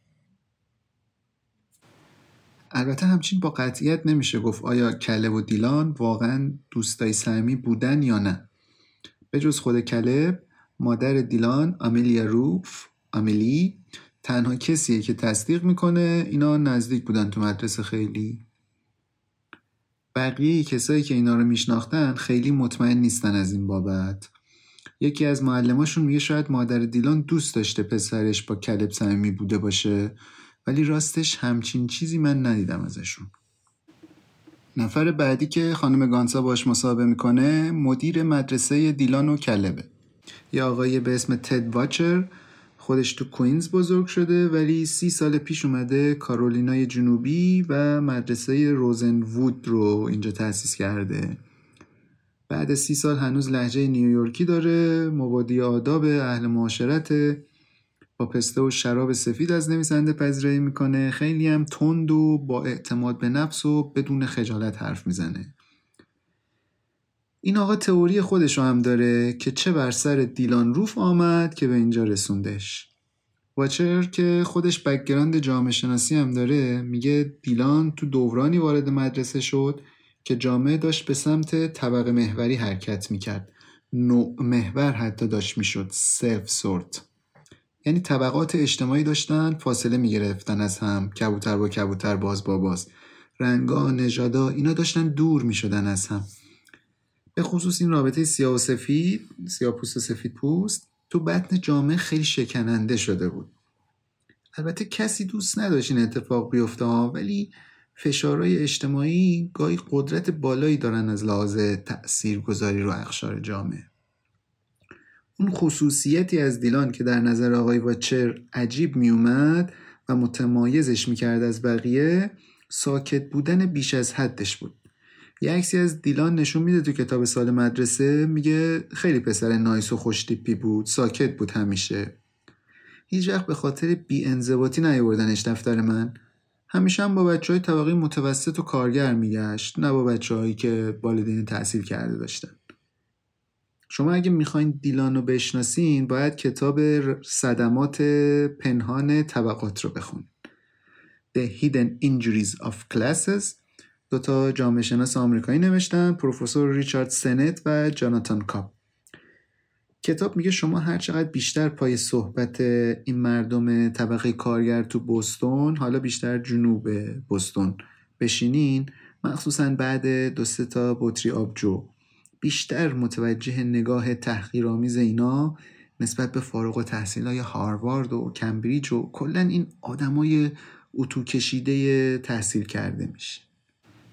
البته 2.70 3.06
همچین 3.06 3.40
با 3.40 3.50
قطعیت 3.50 4.06
نمیشه 4.06 4.40
گفت 4.40 4.64
آیا 4.64 4.92
کلب 4.92 5.32
و 5.32 5.40
دیلان 5.40 5.90
واقعا 5.90 6.52
دوستای 6.70 7.12
صمیمی 7.12 7.56
بودن 7.56 8.02
یا 8.02 8.18
نه. 8.18 8.48
به 9.30 9.40
جز 9.40 9.58
خود 9.58 9.80
کلب 9.80 10.42
مادر 10.80 11.14
دیلان 11.14 11.76
آمیلیا 11.80 12.24
روف 12.24 12.87
آمیلی 13.12 13.78
تنها 14.22 14.56
کسیه 14.56 15.02
که 15.02 15.14
تصدیق 15.14 15.64
می‌کنه 15.64 16.26
اینا 16.30 16.56
نزدیک 16.56 17.04
بودن 17.04 17.30
تو 17.30 17.40
مدرسه 17.40 17.82
خیلی. 17.82 18.38
بقیه 20.14 20.64
کسایی 20.64 21.02
که 21.02 21.14
اینا 21.14 21.36
رو 21.36 21.44
میشناختن 21.44 22.14
خیلی 22.14 22.50
مطمئن 22.50 22.98
نیستن 22.98 23.34
از 23.34 23.52
این 23.52 23.66
بابت. 23.66 24.28
یکی 25.00 25.24
از 25.26 25.42
معلماشون 25.42 26.04
میگه 26.04 26.18
شاید 26.18 26.50
مادر 26.50 26.78
دیلان 26.78 27.20
دوست 27.20 27.54
داشته 27.54 27.82
پسرش 27.82 28.42
با 28.42 28.56
کلب 28.56 28.90
صمیمی 28.90 29.30
بوده 29.30 29.58
باشه 29.58 30.10
ولی 30.66 30.84
راستش 30.84 31.36
همچین 31.36 31.86
چیزی 31.86 32.18
من 32.18 32.46
ندیدم 32.46 32.80
ازشون. 32.80 33.26
نفر 34.76 35.12
بعدی 35.12 35.46
که 35.46 35.74
خانم 35.74 36.10
گانسا 36.10 36.42
باش 36.42 36.66
مصاحبه 36.66 37.04
می‌کنه 37.04 37.70
مدیر 37.70 38.22
مدرسه 38.22 38.92
دیلان 38.92 39.28
و 39.28 39.36
کلبه. 39.36 39.84
یه 40.52 40.62
آقای 40.62 41.00
به 41.00 41.14
اسم 41.14 41.36
تد 41.36 41.74
واچر 41.74 42.28
خودش 42.88 43.12
تو 43.12 43.24
کوینز 43.24 43.70
بزرگ 43.70 44.06
شده 44.06 44.48
ولی 44.48 44.86
سی 44.86 45.10
سال 45.10 45.38
پیش 45.38 45.64
اومده 45.64 46.14
کارولینای 46.14 46.86
جنوبی 46.86 47.64
و 47.68 48.00
مدرسه 48.00 48.72
روزن 48.72 49.22
وود 49.22 49.68
رو 49.68 50.06
اینجا 50.10 50.30
تأسیس 50.30 50.74
کرده. 50.74 51.36
بعد 52.48 52.74
سی 52.74 52.94
سال 52.94 53.16
هنوز 53.16 53.50
لحجه 53.50 53.86
نیویورکی 53.86 54.44
داره 54.44 55.10
مبادی 55.10 55.60
آداب 55.60 56.04
اهل 56.04 56.46
معاشرت 56.46 57.12
با 58.16 58.26
پسته 58.26 58.60
و 58.60 58.70
شراب 58.70 59.12
سفید 59.12 59.52
از 59.52 59.70
نویسنده 59.70 60.12
پذیرایی 60.12 60.58
می‌کنه. 60.58 61.10
خیلی 61.10 61.48
هم 61.48 61.64
تند 61.64 62.10
و 62.10 62.38
با 62.38 62.64
اعتماد 62.64 63.18
به 63.18 63.28
نفس 63.28 63.66
و 63.66 63.92
بدون 63.92 64.26
خجالت 64.26 64.82
حرف 64.82 65.06
می‌زنه. 65.06 65.54
این 67.40 67.56
آقا 67.56 67.76
تئوری 67.76 68.20
خودش 68.20 68.58
هم 68.58 68.82
داره 68.82 69.32
که 69.32 69.50
چه 69.50 69.72
بر 69.72 69.90
سر 69.90 70.16
دیلان 70.16 70.74
روف 70.74 70.98
آمد 70.98 71.54
که 71.54 71.68
به 71.68 71.74
اینجا 71.74 72.04
رسوندش. 72.04 72.88
واچر 73.56 74.02
که 74.02 74.42
خودش 74.46 74.82
background 74.82 75.38
جامعه 75.38 75.72
شناسی 75.72 76.14
هم 76.14 76.30
داره 76.30 76.82
میگه 76.82 77.36
دیلان 77.42 77.92
تو 77.92 78.06
دورانی 78.06 78.58
وارد 78.58 78.88
مدرسه 78.88 79.40
شد 79.40 79.80
که 80.24 80.36
جامعه 80.36 80.76
داشت 80.76 81.06
به 81.06 81.14
سمت 81.14 81.72
طبقه 81.72 82.12
محوری 82.12 82.54
حرکت 82.54 83.10
می‌کرد. 83.10 83.48
نوع 83.92 84.36
محور 84.42 84.92
حتی 84.92 85.26
داشت 85.26 85.58
می‌شد 85.58 85.88
self-sort 85.92 87.04
یعنی 87.86 88.00
طبقات 88.00 88.54
اجتماعی 88.54 89.02
داشتن 89.02 89.54
فاصله 89.58 89.96
می‌گرفتن 89.96 90.60
از 90.60 90.78
هم 90.78 91.10
کبوتر 91.10 91.56
با 91.56 91.68
کبوتر 91.68 92.16
باز 92.16 92.44
با 92.44 92.58
باز. 92.58 92.88
رنگا 93.40 93.90
نژادا 93.90 94.48
اینا 94.48 94.72
داشتن 94.72 95.08
دور 95.08 95.42
می‌شدن 95.42 95.86
از 95.86 96.06
هم. 96.06 96.24
به 97.38 97.44
خصوص 97.44 97.80
این 97.80 97.90
رابطه 97.90 98.24
سیاه 98.24 98.54
و 98.54 98.58
سفید 98.58 99.20
سیاه 99.46 99.76
پوست 99.76 99.96
و 99.96 100.00
سفید 100.00 100.34
پوست 100.34 100.88
تو 101.10 101.20
بطن 101.20 101.60
جامعه 101.60 101.96
خیلی 101.96 102.24
شکننده 102.24 102.96
شده 102.96 103.28
بود. 103.28 103.50
البته 104.56 104.84
کسی 104.84 105.24
دوست 105.24 105.58
نداشت 105.58 105.90
این 105.90 106.00
اتفاق 106.00 106.50
بیفته 106.50 106.84
ولی 106.84 107.50
فشارهای 107.94 108.58
اجتماعی 108.58 109.50
گاهی 109.54 109.78
قدرت 109.90 110.30
بالایی 110.30 110.76
دارن 110.76 111.08
از 111.08 111.24
لحاظ 111.24 111.58
تأثیر 111.58 112.40
گذاری 112.40 112.82
رو 112.82 112.90
اخشار 112.90 113.40
جامعه. 113.40 113.84
اون 115.40 115.50
خصوصیتی 115.50 116.38
از 116.38 116.60
دیلان 116.60 116.92
که 116.92 117.04
در 117.04 117.20
نظر 117.20 117.54
آقای 117.54 117.78
واچر 117.78 118.40
عجیب 118.52 118.96
میومد 118.96 119.72
و 120.08 120.16
متمایزش 120.16 121.08
می‌کرد 121.08 121.42
از 121.42 121.62
بقیه 121.62 122.30
ساکت 122.68 123.30
بودن 123.30 123.66
بیش 123.66 123.94
از 123.94 124.12
حدش 124.12 124.56
بود. 124.56 124.74
یه 125.40 125.52
عکسی 125.52 125.78
از 125.78 126.02
دیلان 126.02 126.34
نشون 126.34 126.62
میده 126.62 126.80
تو 126.80 126.92
کتاب 126.92 127.24
سال 127.24 127.50
مدرسه 127.50 128.26
میگه 128.26 128.84
خیلی 128.92 129.20
پسر 129.20 129.58
نایس 129.58 129.92
و 129.92 129.96
خوشتیپی 129.96 130.54
بود 130.54 130.86
ساکت 130.86 131.36
بود 131.36 131.50
همیشه. 131.50 132.14
هیچ 133.06 133.28
وقت 133.28 133.46
به 133.46 133.54
خاطر 133.54 133.94
بی 133.94 134.24
انضباطی 134.24 134.80
نیاوردنش 134.80 135.42
دفتر 135.42 135.80
من. 135.80 136.14
همیشه 136.68 137.02
هم 137.02 137.14
با 137.14 137.24
بچه 137.24 137.52
های 137.52 137.60
طبقه 137.60 137.94
متوسط 137.94 138.58
و 138.58 138.62
کارگر 138.62 139.14
میگشت 139.14 139.78
نه 139.78 139.92
با 139.92 140.04
بچه 140.04 140.34
هایی 140.34 140.54
که 140.54 140.98
والدین 141.02 141.44
تحصیل 141.44 141.82
کرده 141.82 142.16
داشتن. 142.16 142.50
شما 143.88 144.12
اگه 144.12 144.30
می‌خواین 144.30 144.78
دیلان 144.82 145.14
رو 145.14 145.22
بشناسین 145.22 146.06
باید 146.06 146.36
کتاب 146.36 146.80
صدمات 147.22 148.02
پنهان 148.60 149.22
طبقات 149.22 149.80
رو 149.80 149.90
بخونید 149.90 150.26
The 151.38 151.40
Hidden 151.60 152.04
Injuries 152.04 152.66
of 152.66 152.74
Classes 152.94 153.67
دوتا 154.10 154.52
جامعه 154.52 154.82
شناس 154.82 155.16
آمریکایی 155.16 155.58
نوشتن 155.58 156.12
پروفسور 156.12 156.74
ریچارد 156.74 157.08
سنت 157.08 157.62
و 157.66 157.90
جاناتان 157.90 158.40
کاپ. 158.40 158.72
کتاب 160.02 160.36
میگه 160.36 160.50
شما 160.50 160.78
هر 160.78 160.98
چقدر 160.98 161.28
بیشتر 161.28 161.68
پای 161.68 161.96
صحبت 161.96 162.60
این 162.60 163.18
مردم 163.18 163.88
طبقه 163.88 164.32
کارگر 164.32 164.82
تو 164.82 165.00
بوستون 165.00 165.76
حالا 165.76 165.98
بیشتر 165.98 166.38
جنوب 166.38 166.88
بوستون 167.28 167.76
بشینین 168.20 168.86
مخصوصا 169.24 169.70
بعد 169.70 170.34
دو 170.34 170.44
سه 170.44 170.66
تا 170.66 170.94
بطری 171.00 171.32
آبجو. 171.32 171.88
بیشتر 172.40 172.92
متوجه 172.92 173.64
نگاه 173.64 174.14
تحقیرآمیز 174.14 174.96
اینا 174.96 175.56
نسبت 176.00 176.32
به 176.32 176.40
فارغ 176.40 176.76
و 176.76 176.82
تحصیل 176.82 177.26
های 177.26 177.38
هاروارد 177.38 178.12
و 178.12 178.32
کمبریج 178.36 178.92
و 178.92 179.10
کلا 179.12 179.40
این 179.40 179.66
آدمای 179.80 180.50
اتو 180.94 181.24
کشیده 181.24 182.18
تحصیل 182.18 182.64
کرده 182.64 183.06
میشه. 183.06 183.47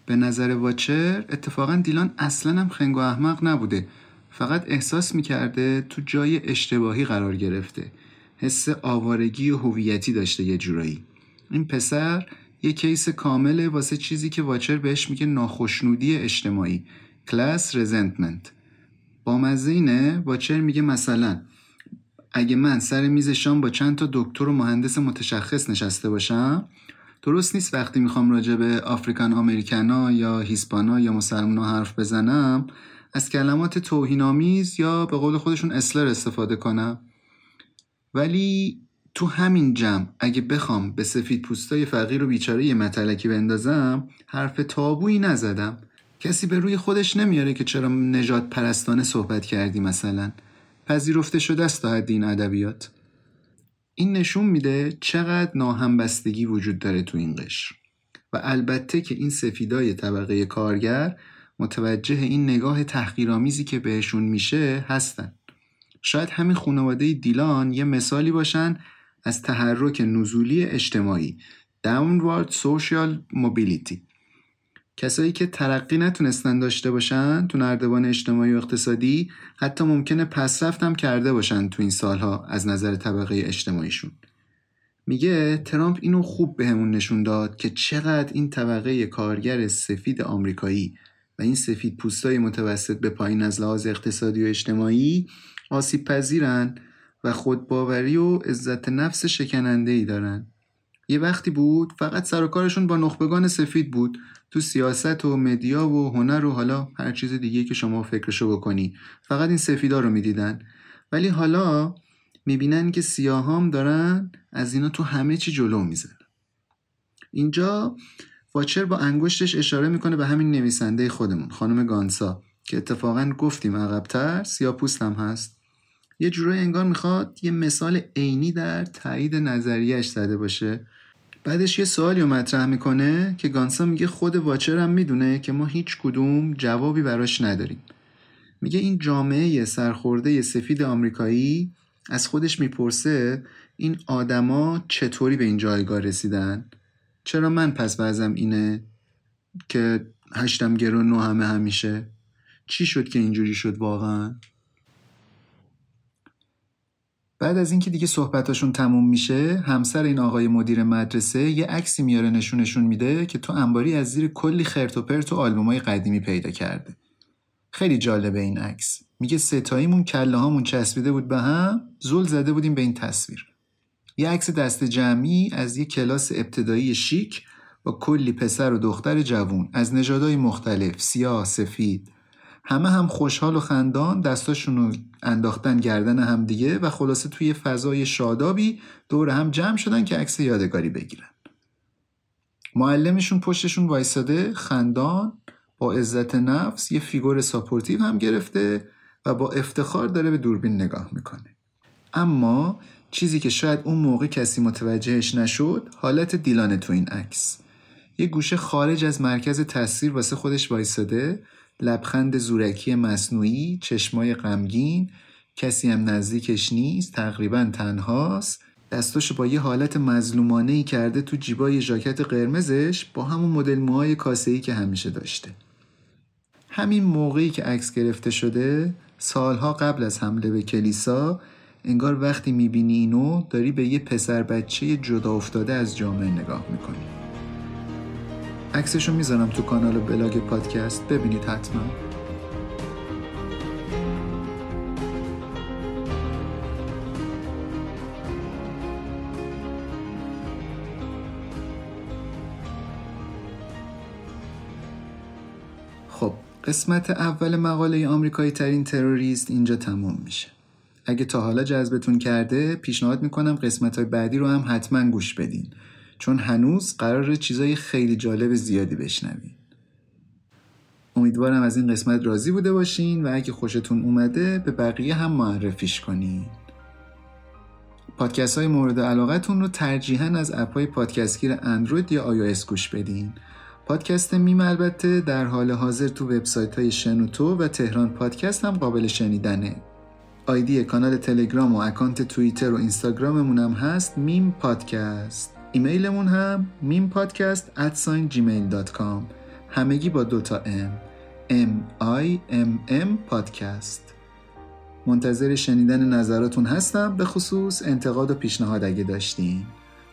به 0.05 0.15
نظر 0.15 0.49
واچر 0.49 1.25
اتفاقا 1.29 1.75
دیلان 1.75 2.13
اصلا 2.17 2.61
هم 2.61 2.69
خنگ 2.69 2.95
و 2.95 2.99
احمق 2.99 3.43
نبوده. 3.43 3.87
فقط 4.29 4.63
احساس 4.67 5.15
می‌کرده 5.15 5.85
تو 5.89 6.01
جای 6.05 6.49
اشتباهی 6.49 7.05
قرار 7.05 7.35
گرفته. 7.35 7.91
حس 8.37 8.69
آوارگی 8.69 9.49
و 9.49 9.57
هویتی 9.57 10.13
داشته 10.13 10.43
یه 10.43 10.57
جورایی. 10.57 11.03
این 11.51 11.67
پسر 11.67 12.25
یه 12.63 12.73
کیس 12.73 13.09
کامله 13.09 13.69
واسه 13.69 13.97
چیزی 13.97 14.29
که 14.29 14.41
واچر 14.41 14.77
بهش 14.77 15.09
میگه 15.09 15.25
ناخشنودی 15.25 16.17
اجتماعی. 16.17 16.83
کلاس 17.27 17.75
رزنتمنت 17.75 18.51
با 19.23 19.37
مزه 19.37 19.71
اینه 19.71 20.21
واچر 20.25 20.61
میگه 20.61 20.81
مثلا 20.81 21.41
اگه 22.33 22.55
من 22.55 22.79
سر 22.79 23.07
میز 23.07 23.29
شام 23.29 23.61
با 23.61 23.69
چند 23.69 23.95
تا 23.95 24.09
دکتر 24.13 24.43
و 24.43 24.53
مهندس 24.53 24.97
متشخص 24.97 25.69
نشسته 25.69 26.09
باشم 26.09 26.69
درست 27.25 27.55
نیست 27.55 27.73
وقتی 27.73 27.99
می‌خوام 27.99 28.31
راجع 28.31 28.55
به 28.55 28.81
آفریکان 28.81 29.33
آمریکانا 29.33 30.11
یا 30.11 30.39
هیسپانا 30.39 30.99
یا 30.99 31.13
مسلمانا 31.13 31.65
حرف 31.65 31.99
بزنم 31.99 32.67
از 33.13 33.29
کلمات 33.29 33.79
توهینآمیز 33.79 34.79
یا 34.79 35.05
به 35.05 35.17
قول 35.17 35.38
خودشون 35.38 35.71
اسلر 35.71 36.05
استفاده 36.05 36.55
کنم. 36.55 36.99
ولی 38.13 38.79
تو 39.15 39.25
همین 39.25 39.73
جمع 39.73 40.05
اگه 40.19 40.41
بخوام 40.41 40.91
به 40.91 41.03
سفید 41.03 41.41
پوستای 41.41 41.85
فقیر 41.85 42.23
و 42.23 42.27
بیچاره 42.27 42.65
یه 42.65 42.73
متلکی 42.73 43.27
بندازم 43.27 44.07
حرف 44.25 44.61
تابویی 44.67 45.19
نزدم. 45.19 45.77
کسی 46.19 46.47
به 46.47 46.59
روی 46.59 46.77
خودش 46.77 47.17
نمیاره 47.17 47.53
که 47.53 47.63
چرا 47.63 47.88
نجات 47.88 48.49
پرستانه 48.49 49.03
صحبت 49.03 49.45
کردی 49.45 49.79
مثلا. 49.79 50.31
پذیرفته 50.85 51.39
شده 51.39 51.63
است 51.65 51.81
تا 51.81 51.93
حد 51.93 52.11
این 52.11 52.23
ادبیات. 52.23 52.89
این 53.95 54.13
نشون 54.13 54.45
میده 54.45 54.97
چقدر 55.01 55.51
ناهمبستگی 55.55 56.45
وجود 56.45 56.79
داره 56.79 57.01
تو 57.01 57.17
این 57.17 57.36
قشر. 57.36 57.75
و 58.34 58.39
البته 58.43 59.01
که 59.01 59.15
این 59.15 59.29
سفیدای 59.29 59.93
طبقه 59.93 60.45
کارگر 60.45 61.15
متوجه 61.60 62.15
این 62.15 62.43
نگاه 62.49 62.84
تحقیرآمیزی 62.84 63.63
که 63.63 63.79
بهشون 63.79 64.23
میشه 64.23 64.86
هستن. 64.88 65.34
شاید 66.01 66.29
همین 66.29 66.55
خانواده 66.55 67.13
دیلان 67.13 67.73
یه 67.73 67.84
مثالی 67.84 68.31
باشن 68.31 68.79
از 69.23 69.41
تحرک 69.41 70.01
نزولی 70.05 70.63
اجتماعی. 70.63 71.38
Downward 71.88 72.49
Social 72.49 73.36
Mobility. 73.36 74.14
کسایی 74.97 75.31
که 75.31 75.47
ترقی 75.47 75.97
نتونستن 75.97 76.60
داشته 76.60 76.91
باشن 76.91 77.47
تو 77.47 77.58
نردبان 77.58 78.05
اجتماعی 78.05 78.53
و 78.53 78.58
اقتصادی 78.58 79.31
حتی 79.55 79.84
ممکنه 79.84 80.25
پسرفت 80.25 80.84
هم 80.84 80.95
کرده 80.95 81.34
باشن 81.34 81.69
تو 81.69 81.81
این 81.81 81.91
سالها 81.91 82.45
از 82.45 82.67
نظر 82.67 82.95
طبقه 82.95 83.36
اجتماعیشون. 83.45 84.12
میگه 85.08 85.58
ترامپ 85.58 85.97
اینو 86.01 86.21
خوب 86.21 86.58
بهمون 86.58 86.91
به 86.91 86.97
نشون 86.97 87.23
داد 87.23 87.55
که 87.55 87.69
چقدر 87.69 88.34
این 88.34 88.49
طبقه 88.49 89.05
کارگر 89.05 89.67
سفید 89.67 90.21
آمریکایی 90.21 90.95
و 91.39 91.41
این 91.41 91.55
سفید 91.55 91.97
پوستای 91.97 92.38
متوسط 92.38 92.99
به 92.99 93.10
پایین 93.10 93.41
از 93.41 93.62
لحاظ 93.62 93.88
اقتصادی 93.88 94.43
و 94.43 94.47
اجتماعی 94.47 95.27
آسیب 95.69 96.05
پذیرن 96.05 96.75
و 97.23 97.31
خودباوری 97.31 98.17
و 98.17 98.38
عزت 98.38 98.89
نفس 98.89 99.25
شکننده 99.25 99.91
ای 99.91 100.05
دارن. 100.05 100.47
یه 101.08 101.19
وقتی 101.19 101.51
بود 101.51 101.93
فقط 101.99 102.25
سر 102.25 102.47
کارشون 102.47 102.88
با 102.88 102.97
نخبگان 102.97 103.47
سفید 103.47 103.91
بود. 103.91 104.17
تو 104.55 104.61
سیاست 104.61 105.25
و 105.25 105.37
مدیا 105.37 105.89
و 105.89 106.09
هنر 106.09 106.45
و 106.45 106.51
حالا 106.51 106.87
هر 106.97 107.11
چیز 107.11 107.33
دیگه 107.33 107.63
که 107.63 107.73
شما 107.73 108.03
فکرشو 108.03 108.57
بکنی. 108.57 108.95
فقط 109.21 109.49
این 109.49 109.57
سفیدا 109.57 109.99
رو 109.99 110.09
می‌دیدن. 110.09 110.59
ولی 111.11 111.27
حالا 111.27 111.95
می‌بینن 112.45 112.91
که 112.91 113.01
سیاهام 113.01 113.69
دارن 113.69 114.31
از 114.53 114.73
اینا 114.73 114.89
تو 114.89 115.03
همه 115.03 115.37
چی 115.37 115.51
جلو 115.51 115.83
میزن 115.83 116.17
اینجا 117.31 117.95
واچر 118.53 118.85
با 118.85 118.97
انگشتش 118.97 119.55
اشاره 119.55 119.89
می‌کنه 119.89 120.15
به 120.15 120.25
همین 120.25 120.51
نویسنده 120.51 121.09
خودمون 121.09 121.49
خانم 121.49 121.85
گانسا 121.85 122.43
که 122.63 122.77
اتفاقا 122.77 123.33
گفتیم 123.37 123.75
عقبتر 123.75 124.43
سیاپوست 124.43 125.01
هم 125.01 125.13
هست. 125.13 125.57
یه 126.19 126.29
جورایی 126.29 126.61
انگار 126.61 126.85
می‌خواد 126.85 127.39
یه 127.41 127.51
مثال 127.51 128.01
عینی 128.15 128.51
در 128.51 128.85
تایید 128.85 129.35
نظریهش 129.35 130.09
زده 130.09 130.37
باشه. 130.37 130.87
بعدش 131.45 131.79
یه 131.79 131.86
سوالی 131.86 132.21
رو 132.21 132.27
مطرح 132.27 132.65
می‌کنه 132.65 133.36
که 133.38 133.47
گانسا 133.47 133.86
میگه 133.86 134.08
خود 134.08 134.36
واچر 134.36 134.77
هم 134.77 134.89
می‌دونه 134.89 135.39
که 135.39 135.51
ما 135.51 135.65
هیچ 135.65 135.97
کدوم 135.97 136.53
جوابی 136.53 137.01
براش 137.01 137.41
نداریم. 137.41 137.84
میگه 138.62 138.79
این 138.79 138.99
جامعه 138.99 139.65
سرخورده 139.65 140.41
سفید 140.41 140.81
آمریکایی 140.81 141.71
از 142.10 142.27
خودش 142.27 142.60
می‌پرسه 142.60 143.43
این 143.75 143.97
آدما 144.08 144.84
چطوری 144.88 145.38
به 145.38 145.43
این 145.43 145.58
جایگاه 145.58 145.99
رسیدن؟ 145.99 146.65
چرا 147.23 147.49
من 147.49 147.71
پس 147.71 147.97
بعضم 147.97 148.34
اینه 148.34 148.84
که 149.69 150.05
هشتم 150.34 150.73
گرو 150.73 151.03
نو 151.03 151.19
همه 151.19 151.45
همیشه؟ 151.45 152.08
چی 152.67 152.86
شد 152.86 153.10
که 153.10 153.19
اینجوری 153.19 153.53
شد 153.53 153.77
واقعا؟ 153.77 154.36
بعد 157.39 157.57
از 157.57 157.71
اینکه 157.71 157.89
دیگه 157.89 158.07
صحبتاشون 158.07 158.71
تموم 158.71 159.09
میشه 159.09 159.63
همسر 159.65 160.03
این 160.03 160.19
آقای 160.19 160.47
مدیر 160.47 160.83
مدرسه 160.83 161.39
یه 161.39 161.65
عکسی 161.65 162.03
میاره 162.03 162.29
نشونشون 162.29 162.83
میده 162.83 163.25
که 163.25 163.37
تو 163.37 163.53
انباری 163.53 163.95
از 163.95 164.11
زیر 164.11 164.27
کلی 164.27 164.63
خرت 164.63 164.97
و 164.97 165.01
پرت 165.01 165.33
و 165.33 165.35
آلبومای 165.35 165.79
قدیمی 165.79 166.19
پیدا 166.19 166.51
کرده. 166.51 166.95
خیلی 167.71 167.97
جالبه 167.97 168.39
این 168.39 168.57
عکس. 168.57 169.03
میگه 169.19 169.37
ستاییمون 169.37 170.03
کله 170.03 170.37
هامون 170.37 170.63
چسبیده 170.63 171.11
بود 171.11 171.27
به 171.27 171.37
هم 171.37 171.81
زل 171.99 172.23
زده 172.23 172.53
بودیم 172.53 172.75
به 172.75 172.81
این 172.81 172.93
تصویر. 172.93 173.45
یه 174.17 174.29
عکس 174.29 174.49
دست 174.49 174.83
جمعی 174.83 175.49
از 175.53 175.77
یه 175.77 175.85
کلاس 175.85 176.31
ابتدایی 176.31 176.95
شیک 176.95 177.43
با 177.83 177.91
کلی 177.91 178.31
پسر 178.31 178.73
و 178.73 178.77
دختر 178.77 179.21
جوون. 179.21 179.69
از 179.73 179.93
نژادهای 179.93 180.35
مختلف 180.35 181.01
سیاه 181.01 181.45
سفید. 181.45 182.11
همه 182.65 182.89
هم 182.89 183.08
خوشحال 183.08 183.56
و 183.56 183.60
خندان 183.60 184.21
دستاشون 184.21 184.78
رو 184.78 184.93
انداختن 185.23 185.78
گردن 185.78 186.19
هم 186.19 186.45
دیگه 186.45 186.80
و 186.80 186.89
خلاصه 186.89 187.30
توی 187.30 187.54
فضای 187.54 188.06
شادابی 188.06 188.82
دور 189.10 189.30
هم 189.30 189.51
جمع 189.51 189.78
شدن 189.78 190.06
که 190.06 190.17
عکس 190.17 190.39
یادگاری 190.39 190.89
بگیرن. 190.89 191.30
معلمشون 192.75 193.39
پشتشون 193.39 193.88
وایساده 193.88 194.54
خندان 194.54 195.34
با 195.78 195.93
عزت 195.93 196.36
نفس 196.36 196.91
یه 196.91 196.99
فیگور 196.99 197.41
supportive 197.41 198.03
هم 198.04 198.17
گرفته 198.17 198.88
و 199.25 199.34
با 199.34 199.49
افتخار 199.49 200.08
داره 200.08 200.32
به 200.32 200.38
دوربین 200.38 200.75
نگاه 200.75 201.10
می‌کنه. 201.12 201.56
اما 202.13 202.80
چیزی 203.12 203.39
که 203.39 203.49
شاید 203.49 203.80
اون 203.84 203.97
موقع 203.97 204.28
کسی 204.28 204.62
متوجهش 204.62 205.36
نشد 205.36 205.89
حالت 205.97 206.36
دیلانه 206.36 206.78
تو 206.78 206.93
این 206.93 207.08
عکس. 207.08 207.58
یه 208.17 208.28
گوشه 208.28 208.58
خارج 208.58 209.06
از 209.06 209.21
مرکز 209.21 209.62
تصویر 209.62 210.13
واسه 210.13 210.36
خودش 210.36 210.71
وایساده 210.71 211.43
لبخند 211.81 212.38
زورکی 212.38 212.95
مصنوعی 212.95 213.79
چشمای 213.81 214.35
غمگین 214.35 215.09
کسی 215.55 215.89
هم 215.89 216.09
نزدیکش 216.09 216.73
نیست 216.73 217.13
تقریبا 217.13 217.69
تنهاست. 217.73 218.63
دستاشو 218.91 219.35
با 219.35 219.45
یه 219.45 219.59
حالت 219.59 219.97
مظلومانه 219.97 220.71
ای 220.71 220.83
کرده 220.83 221.21
تو 221.21 221.38
جیبای 221.38 221.81
ژاکت 221.81 222.21
قرمزش 222.21 223.05
با 223.05 223.23
همون 223.23 223.49
مدل 223.49 223.79
موهای 223.79 224.15
کاسه 224.15 224.59
که 224.59 224.73
همیشه 224.73 225.09
داشته. 225.09 225.51
همین 226.69 227.03
موقعی 227.03 227.49
که 227.49 227.63
عکس 227.63 227.93
گرفته 227.93 228.31
شده 228.31 228.93
سالها 229.17 229.73
قبل 229.73 230.03
از 230.03 230.23
حمله 230.23 230.51
به 230.51 230.61
کلیسا 230.61 231.41
انگار 231.85 232.21
وقتی 232.21 232.51
می‌بینی 232.51 232.93
اینو 232.93 233.43
داری 233.49 233.71
به 233.71 233.85
یه 233.85 233.99
پسر 233.99 234.43
بچه 234.43 234.97
جدا 234.97 235.33
افتاده 235.33 235.73
از 235.73 235.97
جامعه 235.97 236.31
نگاه 236.31 236.65
می‌کنی. 236.71 237.14
عکسشو 238.75 239.13
می‌ذارم 239.13 239.49
تو 239.49 239.61
کانال 239.61 239.99
بلاگ 239.99 240.38
پادکست 240.38 241.07
ببینید 241.07 241.43
حتما. 241.43 241.81
خب 256.09 256.33
قسمت 256.63 257.09
اول 257.09 257.55
مقاله 257.55 258.07
آمریکایی 258.07 258.51
ترین 258.51 258.83
تروریست 258.83 259.51
اینجا 259.51 259.75
تموم 259.75 260.21
میشه. 260.25 260.47
اگه 261.05 261.25
تا 261.25 261.41
حالا 261.41 261.63
جذبتون 261.63 262.19
کرده 262.19 262.75
پیشنهاد 262.75 263.23
می‌کنم 263.23 263.55
قسمت 263.55 263.95
های 263.95 264.05
بعدی 264.05 264.38
رو 264.38 264.47
هم 264.47 264.65
حتما 264.67 265.09
گوش 265.09 265.33
بدین. 265.33 265.67
چون 266.19 266.39
هنوز 266.39 266.97
قرار 266.97 267.36
چیزای 267.36 267.75
خیلی 267.75 268.15
جالب 268.15 268.54
زیادی 268.54 268.95
بشنوین. 268.95 269.51
امیدوارم 271.15 271.62
از 271.62 271.78
این 271.78 271.88
قسمت 271.88 272.25
راضی 272.25 272.51
بوده 272.51 272.73
باشین 272.73 273.25
و 273.25 273.30
اگه 273.34 273.51
خوشتون 273.51 274.01
اومده 274.04 274.60
به 274.60 274.71
بقیه 274.71 275.15
هم 275.15 275.32
معرفیش 275.32 276.01
کنین. 276.01 276.45
پادکست 278.17 278.58
های 278.58 278.67
مورد 278.67 278.99
علاقتون 278.99 279.62
رو 279.62 279.67
ترجیحاً 279.67 280.25
از 280.25 280.54
اپهای 280.54 280.86
پادکستگیر 280.86 281.58
اندروید 281.62 282.12
یا 282.12 282.54
iOS 282.54 282.65
گوش 282.65 282.89
بدین. 282.89 283.34
پادکست 283.86 284.34
میم 284.34 284.62
البته 284.62 285.21
در 285.21 285.45
حال 285.45 285.71
حاضر 285.71 286.08
تو 286.08 286.25
وبسایت 286.25 286.80
های 286.80 286.91
شنوتو 286.91 287.56
و 287.58 287.67
تهران 287.67 288.10
پادکست 288.10 288.65
هم 288.65 288.71
قابل 288.71 289.08
شنیدنه. 289.08 289.75
ID 290.45 290.83
کانال 290.84 291.17
تلگرام 291.17 291.75
و 291.75 291.78
account 291.77 292.21
توییتر 292.21 292.71
و 292.71 292.78
اینستاگراممون 292.78 293.60
هم 293.60 293.71
هست 293.71 294.17
میم 294.17 294.56
پادکست. 294.60 295.54
ایمیلمون 295.75 296.27
هم 296.27 296.67
میم 296.81 297.09
پادکست 297.09 297.71
gmail.com 298.29 299.23
همگی 299.69 300.09
با 300.09 300.23
دوتا 300.23 300.61
M 300.65 301.01
M. 301.49 302.01
I 302.01 302.53
M 302.53 302.91
M 302.91 303.07
پادکست 303.27 304.13
منتظر 305.05 305.55
شنیدن 305.55 306.05
نظراتون 306.05 306.65
هستم 306.65 307.17
به 307.17 307.25
خصوص 307.25 307.81
انتقاد 307.85 308.31
و 308.31 308.35
پیشنهاد 308.35 308.83
اگه 308.83 309.03
داشتین. 309.03 309.65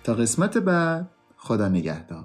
تا 0.04 0.14
قسمت 0.14 0.58
بعد 0.58 1.10
خدا 1.36 1.68
نگهدار. 1.68 2.24